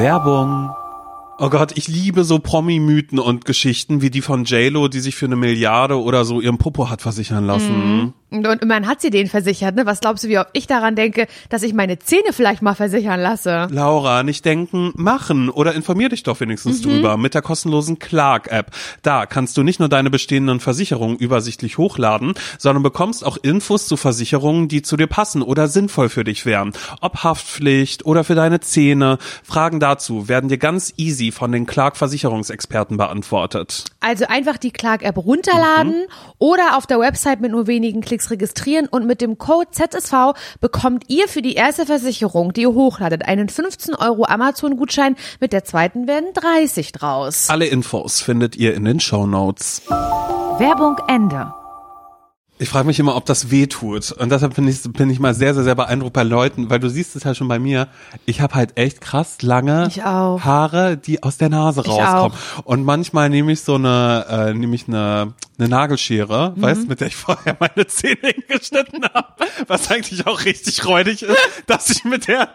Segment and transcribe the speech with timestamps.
[0.00, 0.70] Werbung.
[1.38, 5.26] Oh Gott, ich liebe so Promi-Mythen und Geschichten wie die von JLo, die sich für
[5.26, 8.14] eine Milliarde oder so ihren Popo hat versichern lassen.
[8.30, 9.86] Und immerhin hat sie den versichert, ne?
[9.86, 13.20] Was glaubst du, wie oft ich daran denke, dass ich meine Zähne vielleicht mal versichern
[13.20, 13.66] lasse?
[13.70, 18.70] Laura, nicht denken, machen oder informier dich doch wenigstens drüber mit der kostenlosen Clark-App.
[19.02, 23.96] Da kannst du nicht nur deine bestehenden Versicherungen übersichtlich hochladen, sondern bekommst auch Infos zu
[23.96, 26.72] Versicherungen, die zu dir passen oder sinnvoll für dich wären.
[27.00, 29.18] Ob Haftpflicht oder für deine Zähne.
[29.42, 33.86] Fragen dazu werden dir ganz easy von den Clark-Versicherungsexperten beantwortet.
[33.98, 36.04] Also einfach die Clark-App runterladen
[36.38, 41.04] oder auf der Website mit nur wenigen Klicks registrieren und mit dem Code ZSV bekommt
[41.08, 45.16] ihr für die erste Versicherung, die ihr hochladet, einen 15 Euro Amazon-Gutschein.
[45.40, 47.48] Mit der zweiten werden 30 draus.
[47.48, 49.82] Alle Infos findet ihr in den Show Notes.
[49.88, 51.54] Werbung Ende.
[52.60, 54.12] Ich frage mich immer, ob das weh tut.
[54.12, 56.90] Und deshalb bin ich, bin ich mal sehr, sehr, sehr beeindruckt bei Leuten, weil du
[56.90, 57.88] siehst es ja schon bei mir.
[58.26, 60.40] Ich habe halt echt krass lange auch.
[60.44, 62.36] Haare, die aus der Nase Ich rauskommen.
[62.64, 66.60] Und manchmal nehme ich so eine, äh, nehme ich eine, eine Nagelschere, Mhm.
[66.62, 69.28] weißt, mit der ich vorher meine Zähne geschnitten habe,
[69.66, 71.36] was eigentlich auch richtig räudig ist,
[71.66, 72.48] dass ich mit der,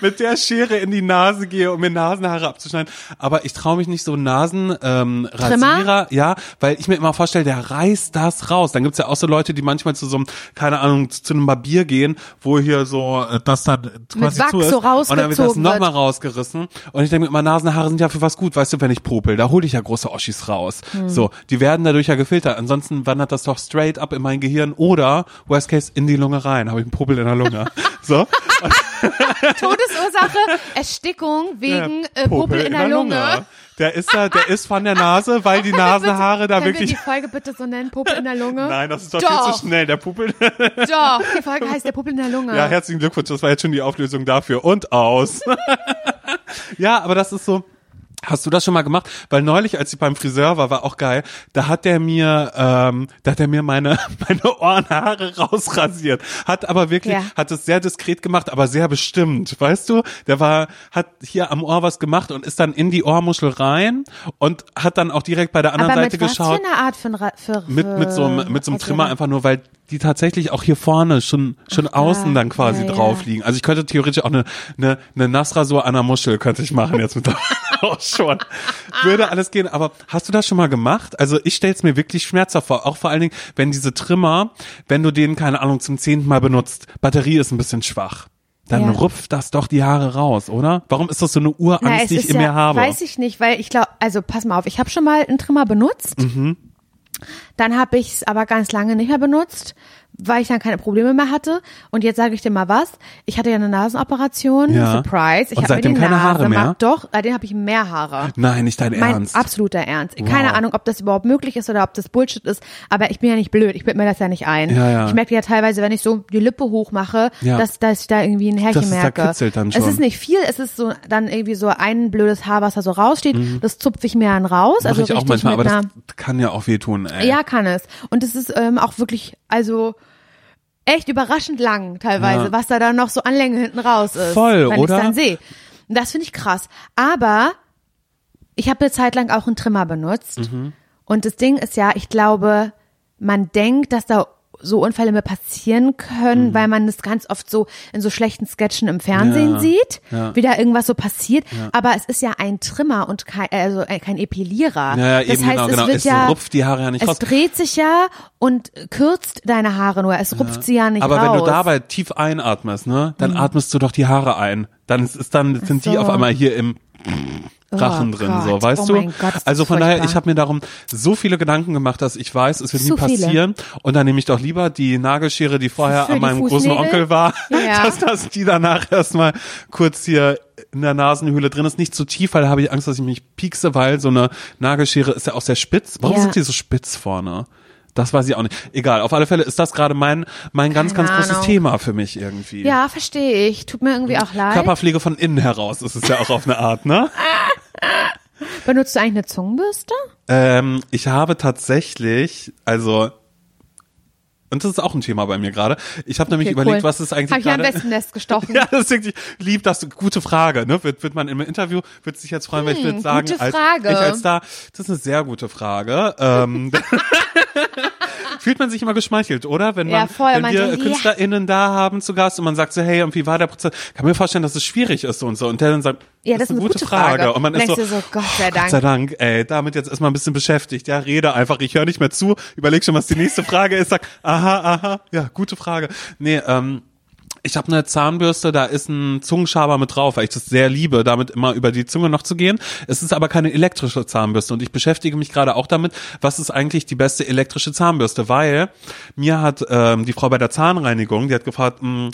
[0.00, 2.92] mit der Schere in die Nase gehe, um mir Nasenhaare abzuschneiden.
[3.18, 5.28] Aber ich traue mich nicht so Nasen, ähm?
[5.32, 8.72] Rasierer, ja, weil ich mir immer vorstelle, der reißt das raus.
[8.72, 11.46] Dann gibt's ja auch so Leute, die manchmal zu so einem, keine Ahnung, zu einem
[11.46, 14.70] Barbier gehen, wo hier so äh, das dann quasi zu ist.
[14.70, 16.68] so und dann wird das nochmal rausgerissen.
[16.92, 19.36] Und ich denke immer, Nasenhaare sind ja für was gut, weißt du, wenn ich popel,
[19.36, 20.80] da hole ich ja große Oschis raus.
[20.92, 21.08] Hm.
[21.08, 22.58] So, die werden dadurch ja gefiltert.
[22.58, 26.44] Ansonsten wandert das doch straight up in mein Gehirn oder, worst case, in die Lunge
[26.44, 26.70] rein.
[26.70, 27.66] Habe ich einen Popel in der Lunge.
[28.02, 28.26] so.
[29.58, 30.38] Todesursache
[30.74, 33.46] Erstickung wegen äh, Popel in der Lunge.
[33.78, 36.90] Der ist da, der ist von der Nase, weil die Nasenhaare da Können wir wirklich.
[36.90, 38.68] die Folge bitte so nennen, Popel in der Lunge?
[38.68, 39.44] Nein, das ist doch, Doch.
[39.44, 39.86] viel zu schnell.
[39.86, 40.32] Der Popel.
[40.38, 42.56] Doch, die Folge heißt der Popel in der Lunge.
[42.56, 44.64] Ja, herzlichen Glückwunsch, das war jetzt schon die Auflösung dafür.
[44.64, 45.40] Und aus.
[46.78, 47.64] ja, aber das ist so.
[48.24, 49.08] Hast du das schon mal gemacht?
[49.30, 51.24] Weil neulich, als ich beim Friseur war, war auch geil.
[51.52, 53.98] Da hat der mir, ähm, da hat er mir meine
[54.28, 56.22] meine Ohrenhaare rausrasiert.
[56.46, 57.22] Hat aber wirklich, Ja.
[57.36, 59.56] hat es sehr diskret gemacht, aber sehr bestimmt.
[59.60, 60.02] Weißt du?
[60.26, 64.04] Der war, hat hier am Ohr was gemacht und ist dann in die Ohrmuschel rein
[64.38, 66.78] und hat dann auch direkt bei der anderen Aber Seite mit was geschaut für einer
[66.78, 68.78] Art von Ra für, mit mit so einem mit so einem Rasierer?
[68.78, 72.88] Trimmer einfach nur, weil die tatsächlich auch hier vorne schon schon außen dann quasi ja,
[72.88, 72.94] ja.
[72.94, 73.42] drauf liegen.
[73.42, 74.44] Also ich könnte theoretisch auch eine
[74.76, 77.36] eine, eine Nassrasur an der Muschel könnte ich machen jetzt mit der
[77.82, 78.38] auch schon.
[79.02, 81.18] Würde alles gehen, aber hast du das schon mal gemacht?
[81.20, 84.52] Also ich stell's mir wirklich schmerzhaft vor, auch vor allen Dingen, wenn diese Trimmer,
[84.88, 88.28] wenn du den keine Ahnung zum zehnten Mal benutzt, Batterie ist ein bisschen schwach.
[88.68, 88.90] Dann Ja.
[88.92, 90.84] rupft das doch die Haare raus, oder?
[90.88, 92.80] Warum ist das so eine Na, Urangst, es die ich in ja, mir habe?
[92.80, 95.38] Weiß ich nicht, weil ich glaube, also pass mal auf, ich habe schon mal einen
[95.38, 96.18] Trimmer benutzt.
[96.20, 96.56] Mhm.
[97.56, 99.74] Dann habe ich es aber ganz lange nicht mehr benutzt,
[100.18, 101.60] weil ich dann keine Probleme mehr hatte.
[101.90, 102.92] Und jetzt sage ich dir mal was.
[103.24, 104.72] Ich hatte ja eine Nasenoperation.
[104.72, 104.92] Ja.
[104.92, 105.52] Surprise.
[105.52, 106.64] Ich habe mir die keine Nase Haare mehr?
[106.66, 108.28] mal- Doch, seitdem habe ich mehr Haare.
[108.36, 109.34] Nein, nicht dein Mein Ernst.
[109.36, 110.16] absoluter Ernst.
[110.24, 113.30] Keine Ahnung, ob das überhaupt möglich ist oder ob das Bullshit ist, aber ich bin
[113.30, 114.70] ja nicht blöd, ich bild mir das ja nicht ein.
[114.74, 115.06] Ja, ja.
[115.06, 117.58] Ich merke ja teilweise, wenn ich so die Lippe hochmache, Ja.
[117.58, 119.22] dass, dass ich da irgendwie ein Härchen Dass es da merke.
[119.28, 119.88] kitzelt dann Es schon.
[119.88, 122.90] ist nicht viel, es ist so dann irgendwie so ein blödes Haar, was da so
[122.92, 124.78] raussteht, das zupfe ich mir dann raus.
[124.82, 125.04] Mach also Mhm.
[125.04, 125.82] ich auch manchmal, aber das
[126.16, 127.26] kann ja auch wehtun, ey.
[127.28, 127.82] Ja, kann es.
[128.10, 129.94] Und es ist ähm, auch wirklich, also
[130.84, 132.52] echt überraschend lang teilweise, Ja.
[132.52, 134.34] was da dann noch so an Länge hinten raus ist.
[134.34, 134.96] Voll, wenn oder?
[134.98, 135.38] dann sehe.
[135.88, 136.68] Und Das finde ich krass.
[136.96, 137.52] Aber
[138.54, 140.38] ich habe eine Zeit lang auch einen Trimmer benutzt.
[140.52, 140.72] Mhm.
[141.04, 142.72] Und das Ding ist ja, ich glaube,
[143.18, 144.26] man denkt, dass da
[144.62, 146.54] so Unfälle mehr passieren können, Mhm.
[146.54, 150.34] weil man das ganz oft so in so schlechten Sketchen im Fernsehen Ja, sieht, ja.
[150.36, 151.44] wie da irgendwas so passiert.
[151.72, 154.96] Aber es ist ja ein Trimmer und kein, also äh, kein Epilierer.
[154.96, 155.86] Ja, ja, das eben heißt, genau, es genau.
[155.86, 157.18] wird Es ja, rupft die Haare ja nicht es raus.
[157.18, 158.06] dreht sich ja
[158.38, 160.16] und kürzt deine Haare nur.
[160.18, 161.28] Es rupft sie ja nicht Aber raus.
[161.28, 161.32] Mhm.
[161.32, 164.66] wenn du dabei tief einatmest, ne, dann atmest du doch die Haare ein.
[164.86, 165.98] Dann ist, ist dann sind die so.
[165.98, 166.76] auf einmal hier im
[167.72, 169.12] Rachen Oh drin, so, Gott, weißt oh du?
[169.18, 170.60] Gott, also von daher, ich habe mir darum
[170.90, 173.24] so viele Gedanken gemacht, dass ich weiß, es wird nie Zu viele.
[173.26, 173.54] passieren.
[173.82, 176.70] Und dann nehme ich doch lieber die Nagelschere, die vorher Für an meinem großen?
[176.70, 177.82] Onkel war, Ja.
[177.84, 179.32] dass das die danach erstmal
[179.70, 180.38] kurz hier
[180.72, 181.78] in der Nasenhöhle drin ist.
[181.78, 184.30] Nicht zu tief, weil da habe ich Angst, dass ich mich piekse, weil so eine
[184.58, 185.98] Nagelschere ist ja auch sehr spitz.
[186.00, 186.22] Warum Ja.
[186.22, 187.46] sind die so spitz vorne?
[187.94, 188.54] Das weiß ich auch nicht.
[188.72, 191.44] Egal, auf alle Fälle ist das gerade mein, mein ganz, Keine ganz großes.
[191.44, 192.62] Thema für mich irgendwie.
[192.62, 193.66] Ja, verstehe ich.
[193.66, 194.54] Tut mir irgendwie auch leid.
[194.54, 197.10] Körperpflege von innen heraus ist es ja auch auf eine Art, ne?
[198.66, 199.94] Benutzt du eigentlich eine Zungenbürste?
[200.28, 203.10] Ähm, ich habe tatsächlich, also,
[204.52, 205.76] und das ist auch ein Thema bei mir gerade.
[206.06, 206.82] Ich habe nämlich Okay, überlegt, cool.
[206.84, 207.72] was ist eigentlich Hab ich ja am gerade.
[207.72, 208.54] besten Nest gestochen.
[208.54, 210.82] Ja, das ist wirklich lieb, das ist gute Frage, ne?
[210.84, 213.40] Wird, wird man im Interview, wird sich jetzt freuen, weil ich würde Hm, sagen, gute
[213.40, 213.90] als, Frage.
[213.90, 214.40] ich als da,
[214.72, 216.14] das ist eine sehr gute Frage.
[216.18, 216.70] Ähm,
[218.42, 219.76] fühlt man sich immer geschmeichelt, oder?
[219.76, 220.82] Wenn man, Ja, voll, wenn man wir denkt.
[220.82, 223.72] KünstlerInnen da haben zu Gast und man sagt so, hey, und wie war der Prozess?
[223.94, 225.48] Kann mir vorstellen, dass es schwierig ist und so.
[225.48, 227.32] Und der dann sagt, Ja, das ist eine gute Frage.
[227.32, 228.64] Und man ist Denkst so, so, Gott sei Dank.
[228.64, 230.88] Gott sei Dank, ey, damit jetzt erstmal ein bisschen beschäftigt.
[230.88, 233.90] Ja, rede einfach, ich höre nicht mehr zu, überleg schon, was die nächste Frage ist,
[233.90, 235.88] sag, aha, aha, ja, gute Frage.
[236.18, 236.82] Nee, ähm,
[237.42, 241.02] ich habe eine Zahnbürste, da ist ein Zungenschaber mit drauf, weil ich das sehr liebe,
[241.02, 242.58] damit immer über die Zunge noch zu gehen.
[242.86, 246.50] Es ist aber keine elektrische Zahnbürste und ich beschäftige mich gerade auch damit, was ist
[246.50, 248.70] eigentlich die beste elektrische Zahnbürste, weil
[249.16, 252.10] mir hat ähm, die Frau bei der Zahnreinigung, die hat gefragt, mh,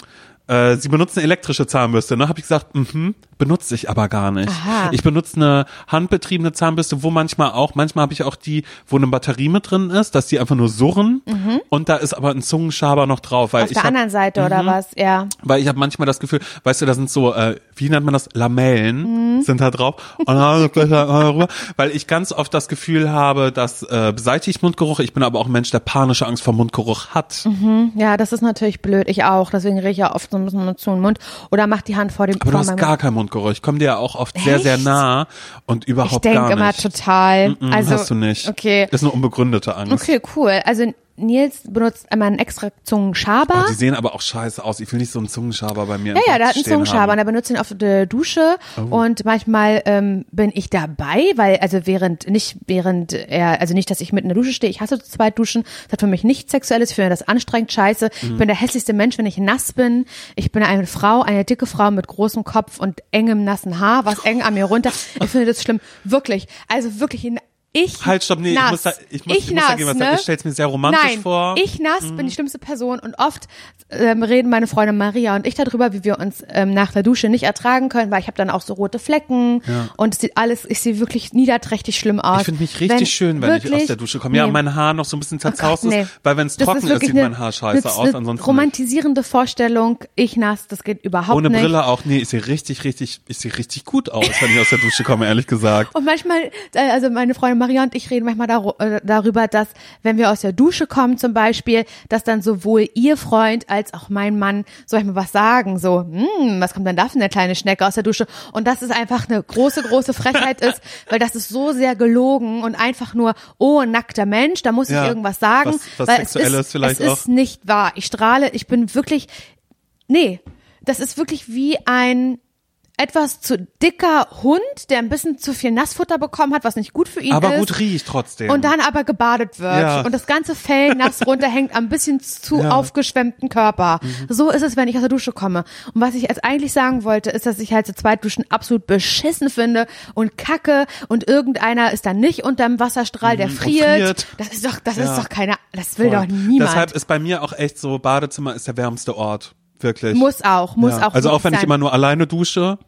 [0.48, 2.28] äh, sie benutzen elektrische Zahnbürste, ne?
[2.28, 4.48] Habe ich gesagt, mhm, benutze ich aber gar nicht.
[4.48, 4.90] Aha.
[4.92, 9.06] Ich benutze eine handbetriebene Zahnbürste, wo manchmal auch, manchmal habe ich auch die, wo eine
[9.06, 11.22] Batterie mit drin ist, dass die einfach nur surren
[11.68, 14.44] und da ist aber ein Zungenschaber noch drauf, weil Auf ich der hab, anderen Seite
[14.44, 14.88] oder was?
[14.96, 15.26] Ja.
[15.42, 18.12] weil ich habe manchmal das Gefühl, weißt du, da sind so, äh, wie nennt man
[18.12, 23.10] das, Lamellen sind da drauf, und dann gleich rüber, weil ich ganz oft das Gefühl
[23.10, 25.00] habe, das äh, beseitigt Mundgeruch.
[25.00, 27.46] Ich bin aber auch ein Mensch, der panische Angst vor Mundgeruch hat.
[27.94, 29.08] Ja, das ist natürlich blöd.
[29.08, 29.50] Ich auch.
[29.50, 31.18] Deswegen rieche ich ja oft so ein bisschen zu den Mund
[31.50, 33.50] oder mach die Hand vor dem Aber du vor hast meinem gar keinen Mundgeruch.
[33.50, 34.84] Ich komme dir ja auch oft sehr, sehr Echt?
[34.84, 35.26] nah
[35.66, 36.82] und Ich überhaupt denke gar immer nicht.
[36.82, 37.50] total.
[37.60, 38.48] Mm, also hast du nicht.
[38.48, 38.88] Okay.
[38.90, 39.92] Ist eine unbegründete Angst.
[39.92, 40.60] Okay, cool.
[40.64, 43.64] Also Nils benutzt einmal einen extra Zungenschaber.
[43.64, 44.80] Oh, die sehen aber auch scheiße aus.
[44.80, 46.14] Ich will nicht so einen Zungenschaber bei mir.
[46.14, 47.08] Ja, ja, der hat einen Zungenschaber haben.
[47.10, 47.12] Oh.
[47.12, 48.56] und er benutzt ihn auf der Dusche
[48.90, 54.00] und manchmal ähm, bin ich dabei, weil also während nicht während er also nicht, dass
[54.00, 54.70] ich mitten in der Dusche stehe.
[54.70, 55.64] Ich hasse zu zweit duschen.
[55.84, 56.90] Das hat für mich nichts Sexuelles.
[56.90, 58.10] Ich finde das anstrengend, scheiße.
[58.22, 60.04] Ich bin der hässlichste Mensch, wenn ich nass bin.
[60.36, 64.20] Ich bin eine Frau, eine dicke Frau mit großem Kopf und engem nassen Haar, was
[64.24, 64.90] eng an mir runter.
[65.20, 66.46] Ich finde das schlimm, wirklich.
[66.68, 67.38] Also wirklich in
[67.84, 68.70] ich Halt, stopp, nee, ich nass.
[68.70, 70.04] muss da- ich muss- ich muss nass, dagegen was ne?
[70.04, 70.14] sagen.
[70.16, 71.52] Ich stell's mir sehr romantisch Nein, vor.
[71.56, 71.62] Mhm.
[71.64, 73.46] Ich nass bin die schlimmste Person und oft
[73.90, 77.28] ähm, reden meine Freundin Maria und ich darüber, wie wir uns ähm, nach der Dusche
[77.28, 79.62] nicht ertragen können, weil ich habe dann auch so rote Flecken
[79.96, 82.40] und es sieht alles, ich sehe wirklich niederträchtig schlimm aus.
[82.40, 84.36] Ich finde mich richtig schön, wenn ich aus wirklich- der Dusche komme.
[84.36, 84.52] Ja, nee.
[84.52, 86.02] mein Haar noch so ein bisschen zerzaust Oh Gott, nee.
[86.02, 88.06] ist, weil wenn es trocken ist, wirklich sieht mein Haar scheiße eine, aus.
[88.14, 88.46] Ansonsten nicht.
[88.46, 91.60] romantisierende Vorstellung, ich nass, das geht überhaupt ohne nicht.
[91.60, 92.04] Brille auch.
[92.04, 95.02] Nee, ich sehe richtig, richtig, ich sehe richtig gut aus, wenn ich aus der Dusche
[95.04, 95.94] komme, ehrlich gesagt.
[95.94, 99.68] Und manchmal, äh, also meine Freundin Maria und ich reden manchmal daru- äh, darüber, dass
[100.02, 104.08] wenn wir aus der Dusche kommen zum Beispiel, dass dann sowohl ihr Freund als auch
[104.08, 107.28] mein Mann soll ich mal was sagen, so, hm, was kommt denn da für eine
[107.28, 108.26] kleine Schnecke aus der Dusche?
[108.52, 110.80] Und dass es einfach eine große, große Frechheit ist,
[111.10, 115.02] weil das ist so sehr gelogen und einfach nur, oh, nackter Mensch, da muss Ja,
[115.04, 115.72] ich irgendwas sagen.
[115.74, 117.12] was- was weil es Sexuelles ist, vielleicht es auch.
[117.18, 117.92] ist nicht wahr.
[117.96, 119.26] Ich strahle, ich bin wirklich,
[120.06, 120.40] nee,
[120.82, 122.38] das ist wirklich wie ein
[122.98, 124.60] etwas zu dicker Hund,
[124.90, 127.60] der ein bisschen zu viel Nassfutter bekommen hat, was nicht gut für ihn Aber ist.
[127.60, 128.50] gut riecht trotzdem.
[128.50, 130.00] Und dann aber gebadet wird Ja.
[130.02, 132.64] und das ganze Fell nass runterhängt am bisschen zu Ja.
[132.64, 132.70] Mhm.
[132.72, 134.00] aufgeschwemmten Körper.
[134.28, 135.64] So ist es, wenn ich aus der Dusche komme.
[135.94, 138.86] Und was ich jetzt eigentlich sagen wollte, ist, dass ich halt zu zweit duschen absolut
[138.86, 143.84] beschissen finde und kacke und irgendeiner ist dann nicht unterm Wasserstrahl, der Mhm, und friert.
[143.86, 144.26] friert.
[144.38, 145.04] Das ist doch, das Ja.
[145.04, 146.16] ist doch keiner, das will Voll.
[146.16, 146.68] doch niemand.
[146.70, 149.54] Deshalb ist bei mir auch echt so, Badezimmer ist der wärmste Ort.
[149.80, 150.16] Wirklich.
[150.16, 151.06] muss auch, muss ja.
[151.06, 151.14] auch.
[151.14, 151.66] Also auch wenn ich sein.
[151.66, 152.78] immer nur alleine dusche.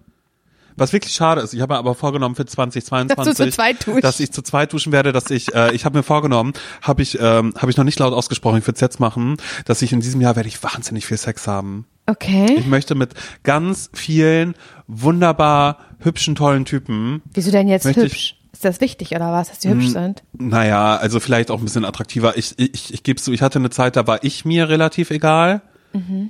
[0.76, 3.86] Was wirklich schade ist, ich habe mir aber vorgenommen für 2022, Dass du zu zweit
[3.86, 4.04] duschst.
[4.04, 6.52] dass ich zu zweit duschen werde, dass ich, äh, ich habe mir vorgenommen,
[6.82, 9.82] habe ich, ähm, habe ich noch nicht laut ausgesprochen, ich würde es jetzt machen, dass
[9.82, 11.86] ich in diesem Jahr werde ich wahnsinnig viel Sex haben.
[12.06, 12.56] Okay.
[12.58, 14.54] Ich möchte mit ganz vielen
[14.86, 18.36] wunderbar hübschen, tollen Typen Wieso denn jetzt hübsch?
[18.52, 20.22] Ist das wichtig oder was, dass die hübsch sind?
[20.32, 22.36] Naja, also vielleicht auch ein bisschen attraktiver.
[22.36, 25.62] Ich, ich, ich gebe zu, ich hatte eine Zeit, da war ich mir relativ egal.